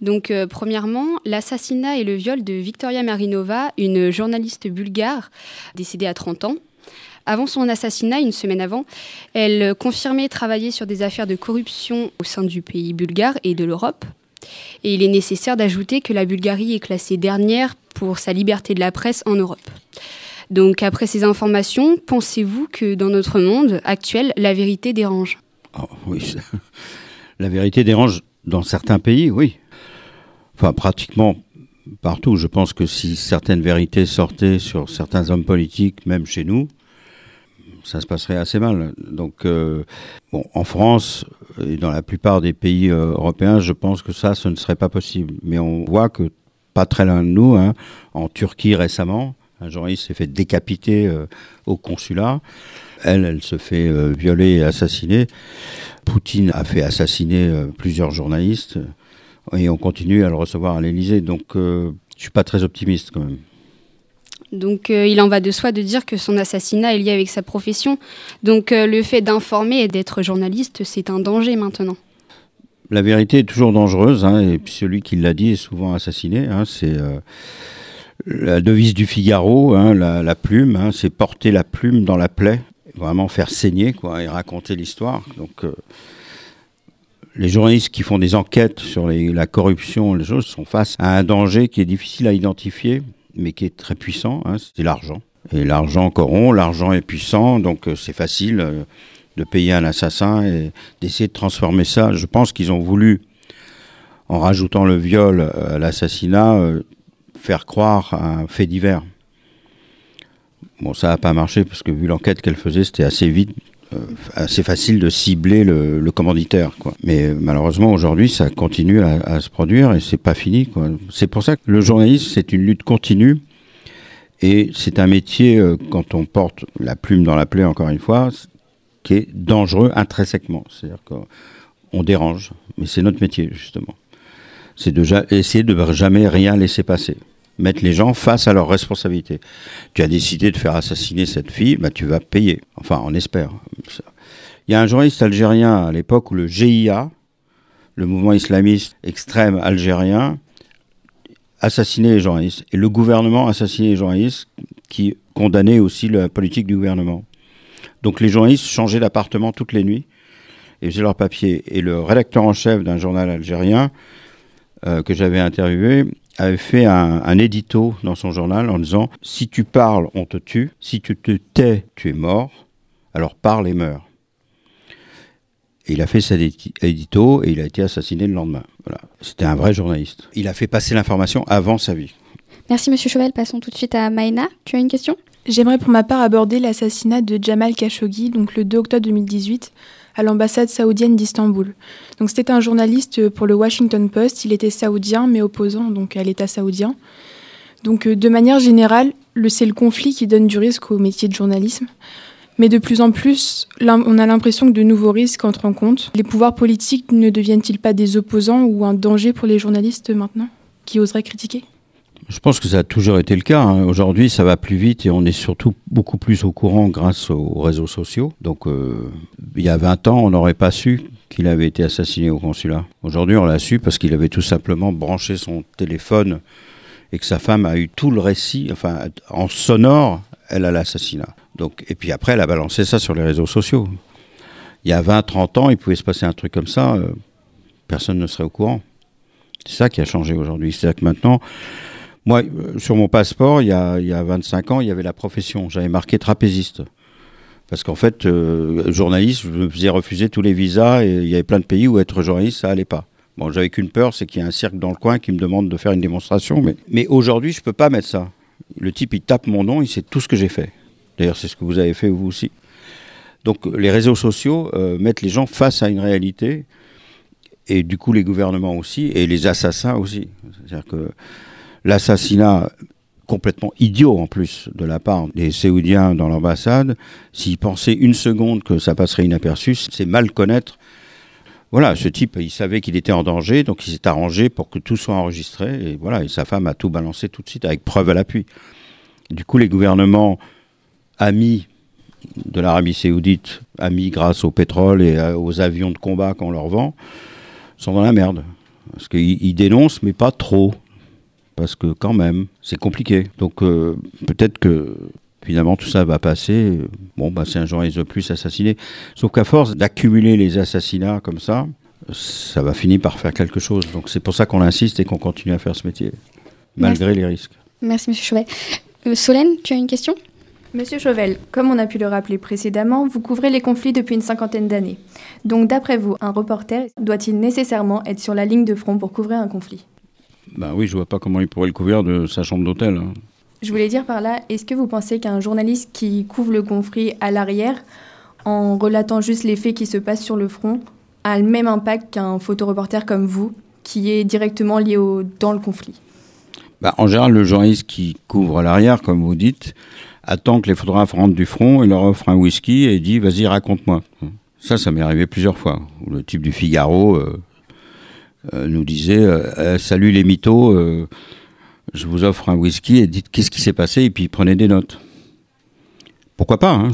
[0.00, 5.30] Donc euh, premièrement, l'assassinat et le viol de Victoria Marinova, une journaliste bulgare
[5.74, 6.54] décédée à 30 ans.
[7.26, 8.84] Avant son assassinat, une semaine avant,
[9.34, 13.64] elle confirmait travailler sur des affaires de corruption au sein du pays bulgare et de
[13.64, 14.04] l'Europe.
[14.84, 18.80] Et il est nécessaire d'ajouter que la Bulgarie est classée dernière pour sa liberté de
[18.80, 19.58] la presse en Europe.
[20.50, 25.38] Donc après ces informations, pensez-vous que dans notre monde actuel, la vérité dérange?
[25.78, 26.34] Oh, Oui,
[27.38, 29.58] la vérité dérange dans certains pays, oui.
[30.56, 31.36] Enfin, pratiquement
[32.00, 32.36] partout.
[32.36, 36.68] Je pense que si certaines vérités sortaient sur certains hommes politiques, même chez nous,
[37.84, 38.92] ça se passerait assez mal.
[38.98, 39.84] Donc, euh,
[40.32, 41.24] bon, en France
[41.64, 44.76] et dans la plupart des pays euh, européens, je pense que ça, ce ne serait
[44.76, 45.34] pas possible.
[45.42, 46.30] Mais on voit que
[46.74, 47.74] pas très loin de nous, hein,
[48.14, 51.26] en Turquie récemment, un journaliste s'est fait décapiter euh,
[51.66, 52.40] au consulat.
[53.02, 55.26] Elle, elle se fait violer et assassiner.
[56.04, 58.78] Poutine a fait assassiner plusieurs journalistes.
[59.56, 61.22] Et on continue à le recevoir à l'Élysée.
[61.22, 63.38] Donc, je suis pas très optimiste quand même.
[64.52, 67.28] Donc euh, il en va de soi de dire que son assassinat est lié avec
[67.28, 67.98] sa profession.
[68.42, 71.96] Donc euh, le fait d'informer et d'être journaliste, c'est un danger maintenant.
[72.90, 76.46] La vérité est toujours dangereuse, hein, et celui qui l'a dit est souvent assassiné.
[76.46, 77.20] Hein, c'est euh,
[78.26, 82.60] la devise du Figaro, hein, la, plume, c'est porter la plume dans la plaie,
[82.96, 85.22] vraiment faire saigner quoi, et raconter l'histoire.
[85.36, 85.64] Donc
[87.36, 91.22] les journalistes qui font des enquêtes sur la corruption, les choses, sont face à un
[91.22, 93.02] danger qui est difficile à identifier
[93.34, 95.22] mais qui est très puissant, hein, c'est l'argent.
[95.52, 98.84] Et l'argent corrompt, l'argent est puissant, donc euh, c'est facile euh,
[99.36, 100.70] de payer un assassin et
[101.00, 102.12] d'essayer de transformer ça.
[102.12, 103.22] Je pense qu'ils ont voulu,
[104.28, 106.82] en rajoutant le viol à l'assassinat, euh,
[107.38, 109.02] faire croire à un fait divers.
[110.80, 113.50] Bon, ça n'a pas marché parce que vu l'enquête qu'elle faisait, c'était assez vite,
[114.34, 116.72] assez facile de cibler le, commanditaire.
[116.78, 116.94] Quoi.
[117.04, 120.68] Mais malheureusement, aujourd'hui, ça continue à, se produire et c'est pas fini.
[121.10, 123.38] C'est pour ça que le journalisme, c'est une lutte continue.
[124.42, 127.98] Et c'est un métier, euh, quand on porte la plume dans la plaie, encore une
[127.98, 128.30] fois,
[129.02, 130.64] qui est dangereux intrinsèquement.
[130.70, 133.94] C'est-à-dire qu'on dérange, mais c'est notre métier, justement.
[134.76, 137.18] C'est de essayer de jamais rien laisser passer
[137.60, 139.40] mettre les gens face à leurs responsabilités.
[139.94, 142.60] Tu as décidé de faire assassiner cette fille, bah, tu vas payer.
[142.76, 143.50] Enfin, on espère.
[144.66, 147.10] Il y a un journaliste algérien à l'époque où le GIA,
[147.96, 150.38] le mouvement islamiste extrême algérien,
[151.60, 152.64] assassinait les journalistes.
[152.72, 154.48] Et le gouvernement assassinait les journalistes
[154.88, 157.24] qui condamnaient aussi la politique du gouvernement.
[158.02, 160.06] Donc les journalistes changeaient d'appartement toutes les nuits
[160.82, 161.62] et faisaient leur papier.
[161.66, 163.90] Et le rédacteur en chef d'un journal algérien
[164.86, 166.06] euh, que j'avais interviewé
[166.38, 170.70] avait fait un, édito dans son journal en disant Si tu parles, on te tue.
[170.80, 172.50] Si tu te tais, tu es mort.
[173.14, 174.06] Alors parle et meurs.
[175.86, 176.40] Et il a fait cet
[176.82, 178.62] édito et il a été assassiné le lendemain.
[178.84, 179.00] Voilà.
[179.20, 180.28] C'était un vrai journaliste.
[180.34, 182.14] Il a fait passer l'information avant sa vie.
[182.68, 183.32] Merci Monsieur Chauvel.
[183.32, 184.48] Passons tout de suite à Maïna.
[184.64, 185.16] Tu as une question?
[185.46, 189.72] J'aimerais pour ma part aborder l'assassinat de Jamal Khashoggi, donc le 2 octobre 2018
[190.20, 191.74] à l'ambassade saoudienne d'Istanbul.
[192.18, 196.22] Donc c'était un journaliste pour le Washington Post, il était saoudien mais opposant donc à
[196.22, 196.94] l'État saoudien.
[197.82, 199.12] Donc euh, de manière générale,
[199.48, 201.86] c'est le conflit qui donne du risque au métier de journalisme.
[202.58, 206.10] Mais de plus en plus, on a l'impression que de nouveaux risques entrent en compte.
[206.14, 210.48] Les pouvoirs politiques ne deviennent-ils pas des opposants ou un danger pour les journalistes maintenant,
[210.84, 211.64] qui oseraient critiquer?
[212.30, 213.60] Je pense que ça a toujours été le cas.
[213.60, 213.82] Hein.
[213.82, 217.60] Aujourd'hui, ça va plus vite et on est surtout beaucoup plus au courant grâce aux
[217.60, 218.32] réseaux sociaux.
[218.40, 219.10] Donc, euh,
[219.56, 222.84] il y a 20 ans, on n'aurait pas su qu'il avait été assassiné au consulat.
[223.02, 226.40] Aujourd'hui, on l'a su parce qu'il avait tout simplement branché son téléphone
[227.12, 231.34] et que sa femme a eu tout le récit, enfin, en sonore, elle a l'assassinat.
[231.56, 233.88] Donc, et puis après, elle a balancé ça sur les réseaux sociaux.
[234.84, 237.08] Il y a 20, 30 ans, il pouvait se passer un truc comme ça, euh,
[237.88, 238.82] personne ne serait au courant.
[239.66, 240.72] C'est ça qui a changé aujourd'hui.
[240.72, 241.40] C'est-à-dire que maintenant,
[242.30, 244.90] moi, euh, sur mon passeport, il y, a, il y a 25 ans, il y
[244.92, 245.68] avait la profession.
[245.68, 246.82] J'avais marqué trapéziste.
[247.68, 251.34] Parce qu'en fait, euh, journaliste, je me faisais refuser tous les visas et il y
[251.34, 253.06] avait plein de pays où être journaliste, ça allait pas.
[253.36, 255.38] Bon, j'avais qu'une peur, c'est qu'il y a un cirque dans le coin qui me
[255.38, 256.62] demande de faire une démonstration.
[256.88, 258.30] Mais, aujourd'hui, je peux pas mettre ça.
[258.78, 260.70] Le type, il tape mon nom, il sait tout ce que j'ai fait.
[261.18, 262.52] D'ailleurs, c'est ce que vous avez fait vous aussi.
[263.44, 266.64] Donc, les réseaux sociaux euh, mettent les gens face à une réalité,
[267.66, 270.28] et du coup, les gouvernements aussi, et les assassins aussi.
[270.52, 271.10] C'est-à-dire que
[271.84, 272.70] l'assassinat
[273.26, 276.96] complètement idiot en plus de la part des Séoudiens dans l'ambassade,
[277.32, 280.78] s'ils pensaient une seconde que ça passerait inaperçu, c'est mal connaître.
[281.70, 284.80] Voilà, ce type, il savait qu'il était en danger, donc il s'est arrangé pour que
[284.80, 287.84] tout soit enregistré, et voilà, et sa femme a tout balancé tout de suite avec
[287.84, 288.46] preuve à l'appui.
[289.30, 290.40] Du coup, les gouvernements
[291.18, 291.68] amis
[292.44, 296.96] de l'Arabie saoudite, amis grâce au pétrole et aux avions de combat qu'on leur vend,
[297.76, 298.42] sont dans la merde.
[298.92, 300.74] Parce qu'ils dénoncent, mais pas trop
[301.56, 303.26] parce que quand même, c'est compliqué.
[303.38, 303.96] Donc euh,
[304.26, 304.96] peut-être que
[305.44, 306.78] finalement tout ça va passer.
[307.16, 308.76] Bon, bah, c'est un journaliste de plus assassiné.
[309.14, 311.66] Sauf qu'à force d'accumuler les assassinats comme ça,
[312.12, 313.84] ça va finir par faire quelque chose.
[313.92, 316.12] Donc c'est pour ça qu'on insiste et qu'on continue à faire ce métier,
[316.76, 317.52] malgré les risques.
[317.82, 318.44] Merci, Monsieur Chauvel.
[319.06, 320.14] Euh, Solène, tu as une question?
[320.72, 324.20] Monsieur Chauvel, comme on a pu le rappeler précédemment, vous couvrez les conflits depuis une
[324.20, 324.98] cinquantaine d'années.
[325.44, 329.38] Donc d'après vous, un reporter doit-il nécessairement être sur la ligne de front pour couvrir
[329.38, 329.84] un conflit?
[330.56, 332.96] Bah oui, je vois pas comment il pourrait le couvrir de sa chambre d'hôtel.
[332.96, 333.12] Hein.
[333.62, 337.12] Je voulais dire par là, est-ce que vous pensez qu'un journaliste qui couvre le conflit
[337.20, 337.76] à l'arrière,
[338.44, 340.80] en relatant juste les faits qui se passent sur le front,
[341.24, 345.58] a le même impact qu'un photoreporter comme vous, qui est directement lié au, dans le
[345.58, 346.00] conflit?
[346.80, 349.74] Bah, En général, le journaliste qui couvre à l'arrière, comme vous dites,
[350.22, 353.46] attend que les photographes rentrent du front et leur offre un whisky et dit vas-y
[353.46, 354.02] raconte-moi.
[354.58, 355.80] Ça, ça m'est arrivé plusieurs fois.
[356.06, 357.42] Le type du Figaro, euh,
[358.52, 359.26] nous disait
[359.58, 361.06] eh, Salut les mythos,
[361.92, 364.68] je vous offre un whisky et dites qu'est-ce qui s'est passé et puis prenez des
[364.68, 365.00] notes.
[366.36, 366.90] Pourquoi pas hein,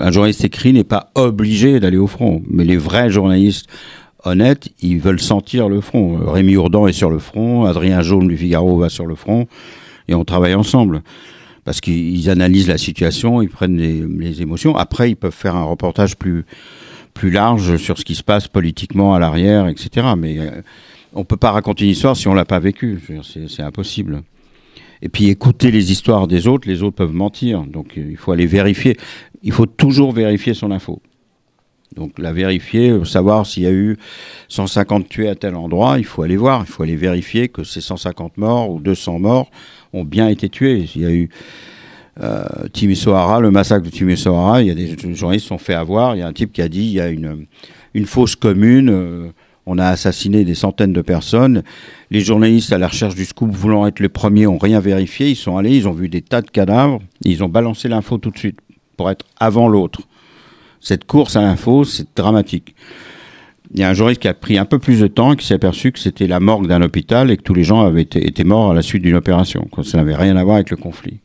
[0.00, 3.66] un journaliste écrit n'est pas obligé d'aller au front, mais les vrais journalistes
[4.24, 6.18] honnêtes, ils veulent sentir le front.
[6.30, 9.46] Rémi Ourdan est sur le front, Adrien Jaune du Figaro va sur le front,
[10.06, 11.02] et on travaille ensemble
[11.64, 14.74] parce qu'ils analysent la situation, ils prennent les, émotions.
[14.74, 16.46] Après, ils peuvent faire un reportage plus
[17.18, 20.06] plus large sur ce qui se passe politiquement à l'arrière, etc.
[20.16, 20.62] Mais euh,
[21.12, 23.00] on peut pas raconter une histoire si on l'a pas vécue.
[23.48, 24.22] C'est impossible.
[25.02, 27.62] Et puis écouter les histoires des autres, les autres peuvent mentir.
[27.64, 28.96] Donc il faut aller vérifier.
[29.42, 31.02] Il faut toujours vérifier son info.
[31.96, 33.96] Donc la vérifier, savoir s'il y a eu
[34.46, 37.80] 150 tués à tel endroit, il faut aller voir, il faut aller vérifier que ces
[37.80, 39.50] 150 morts ou 200 morts
[39.92, 40.86] ont bien été tués.
[40.94, 41.30] Il y a eu
[42.20, 46.16] euh, Timisoara, le massacre de Timisoara, il y a des journalistes qui sont fait avoir,
[46.16, 47.46] il y a un type qui a dit il y a une,
[48.06, 49.28] fausse commune, euh,
[49.66, 51.62] on a assassiné des centaines de personnes.
[52.10, 55.28] Les journalistes à la recherche du scoop, voulant être les premiers, ont rien vérifié.
[55.28, 57.00] Ils sont allés, ils ont vu des tas de cadavres.
[57.22, 58.58] Ils ont balancé l'info tout de suite
[58.96, 60.00] pour être avant l'autre.
[60.80, 62.74] Cette course à l'info, c'est dramatique.
[63.74, 65.54] Il y a un journaliste qui a pris un peu plus de temps qui s'est
[65.54, 68.70] aperçu que c'était la morgue d'un hôpital et que tous les gens avaient été, morts
[68.70, 69.68] à la suite d'une opération.
[69.82, 71.20] Ça n'avait rien à voir avec le conflit.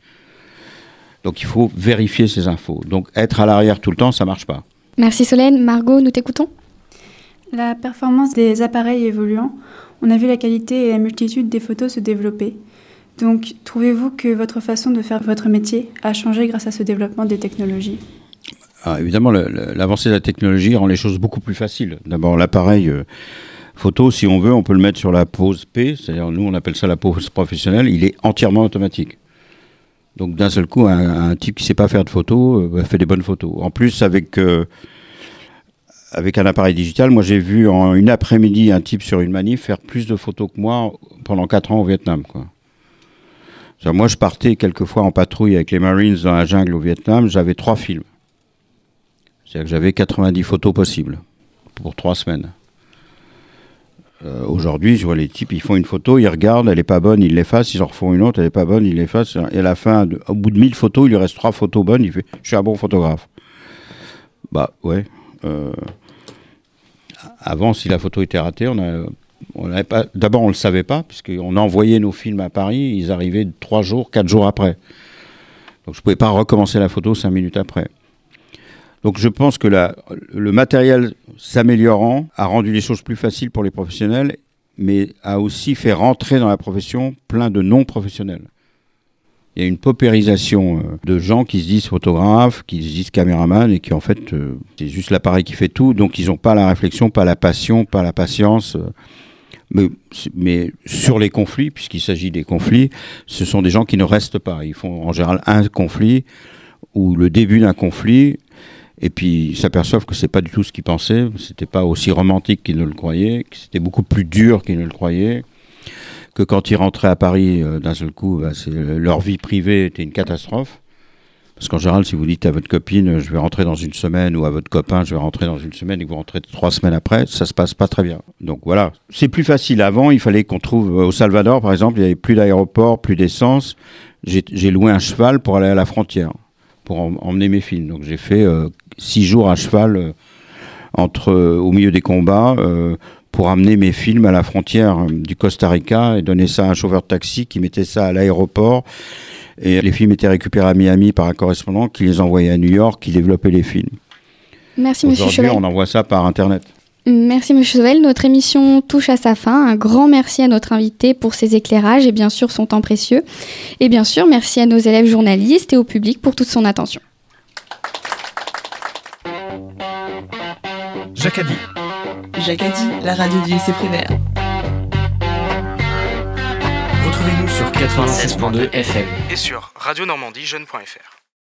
[1.24, 2.80] Donc il faut vérifier ces infos.
[2.86, 4.62] Donc être à l'arrière tout le temps, ça marche pas.
[4.98, 5.62] Merci Solène.
[5.62, 6.48] Margot, nous t'écoutons.
[7.52, 9.52] La performance des appareils évoluant,
[10.02, 12.56] on a vu la qualité et la multitude des photos se développer.
[13.18, 17.24] Donc, trouvez-vous que votre façon de faire votre métier a changé grâce à ce développement
[17.24, 17.98] des technologies?
[18.82, 21.98] Ah, Évidemment, l'avancée de la technologie rend les choses beaucoup plus faciles.
[22.06, 23.04] D'abord, l'appareil euh,
[23.76, 26.54] photo, si on veut, on peut le mettre sur la pose P, c'est-à-dire nous on
[26.54, 29.18] appelle ça la pose professionnelle, il est entièrement automatique.
[30.16, 32.98] Donc d'un seul coup, un, type qui ne sait pas faire de photos euh, fait
[32.98, 33.52] des bonnes photos.
[33.58, 34.64] En plus, avec euh,
[36.12, 39.62] avec un appareil digital, moi j'ai vu en une après-midi un type sur une manif
[39.62, 40.92] faire plus de photos que moi
[41.24, 42.22] pendant 4 ans au Vietnam.
[42.22, 42.46] Quoi.
[43.86, 47.54] Moi je partais quelquefois en patrouille avec les Marines dans la jungle au Vietnam, j'avais
[47.54, 48.04] trois films.
[49.44, 51.18] C'est-à-dire que j'avais 90 photos possibles
[51.74, 52.52] pour trois semaines.
[54.24, 57.00] Euh, aujourd'hui, je vois les types, ils font une photo, ils regardent, elle n'est pas
[57.00, 59.36] bonne, ils l'effacent, ils en refont une autre, elle n'est pas bonne, ils l'effacent.
[59.52, 62.02] Et à la fin, au bout de 1000 photos, il lui reste trois photos bonnes,
[62.02, 63.28] il fait Je suis un bon photographe.
[64.50, 65.04] Bah ouais.
[65.44, 65.72] Euh,
[67.40, 68.78] avant, si la photo était ratée, on
[69.72, 70.06] a, pas.
[70.14, 74.10] D'abord, on le savait pas, puisqu'on envoyait nos films à Paris, ils arrivaient trois jours,
[74.10, 74.78] quatre jours après.
[75.86, 77.88] Donc, je pouvais pas recommencer la photo cinq minutes après.
[79.04, 83.70] Donc, je pense que le matériel s'améliorant a rendu les choses plus faciles pour les
[83.70, 84.38] professionnels,
[84.78, 88.48] mais a aussi fait rentrer dans la profession plein de non-professionnels.
[89.56, 93.10] Il y a une paupérisation euh, de gens qui se disent photographes, qui se disent
[93.10, 95.94] caméraman et qui en fait euh, c'est juste l'appareil qui fait tout.
[95.94, 98.74] Donc ils n'ont pas la réflexion, pas la passion, pas la patience.
[98.74, 98.90] Euh,
[99.70, 99.88] mais,
[100.34, 102.90] mais, sur les conflits, puisqu'il s'agit des conflits,
[103.26, 104.64] ce sont des gens qui ne restent pas.
[104.64, 106.24] Ils font en général un conflit
[106.94, 108.38] ou le début d'un conflit,
[109.00, 111.28] et puis ils s'aperçoivent que c'est pas du tout ce qu'ils pensaient.
[111.38, 114.84] C'était pas aussi romantique qu'ils ne le croyaient, que c'était beaucoup plus dur qu'ils ne
[114.84, 115.42] le croyaient
[116.34, 120.02] que quand ils rentraient à Paris euh, d'un seul coup, bah, leur vie privée était
[120.02, 120.80] une catastrophe.
[121.54, 124.36] Parce qu'en général, si vous dites à votre copine, je vais rentrer dans une semaine,
[124.36, 126.72] ou à votre copain, je vais rentrer dans une semaine, et que vous rentrez trois
[126.72, 128.20] semaines après, ça se passe pas très bien.
[128.40, 128.92] Donc voilà.
[129.08, 129.80] C'est plus facile.
[129.80, 133.00] Avant, il fallait qu'on trouve, euh, au Salvador, par exemple, il y avait plus d'aéroport,
[133.00, 133.76] plus d'essence.
[134.24, 136.32] J'ai loué un cheval pour aller à la frontière,
[136.84, 137.88] pour emmener mes films.
[137.88, 138.68] Donc j'ai fait euh,
[138.98, 140.14] six jours à cheval
[140.96, 142.54] entre, au milieu des combats,
[143.34, 146.70] pour amener mes films à la frontière euh, du Costa Rica et donner ça à
[146.70, 148.84] un chauffeur de taxi qui mettait ça à l'aéroport.
[149.60, 152.70] Et les films étaient récupérés à Miami par un correspondant qui les envoyait à New
[152.70, 153.90] York, qui développait les films.
[154.76, 155.52] Merci, Monsieur Chauvel.
[155.52, 156.62] on envoie ça par Internet.
[157.06, 158.00] Merci, Monsieur Chauvel.
[158.00, 159.66] Notre émission touche à sa fin.
[159.66, 163.24] Un grand merci à notre invité pour ses éclairages et bien sûr son temps précieux.
[163.80, 167.00] Et bien sûr, merci à nos élèves journalistes et au public pour toute son attention.
[171.14, 171.40] Jacques
[172.38, 174.08] Jacadi, la radio du lycée primaire.
[177.06, 181.13] Retrouvez-nous sur 96.2 FM et sur radionormandiejeune.fr.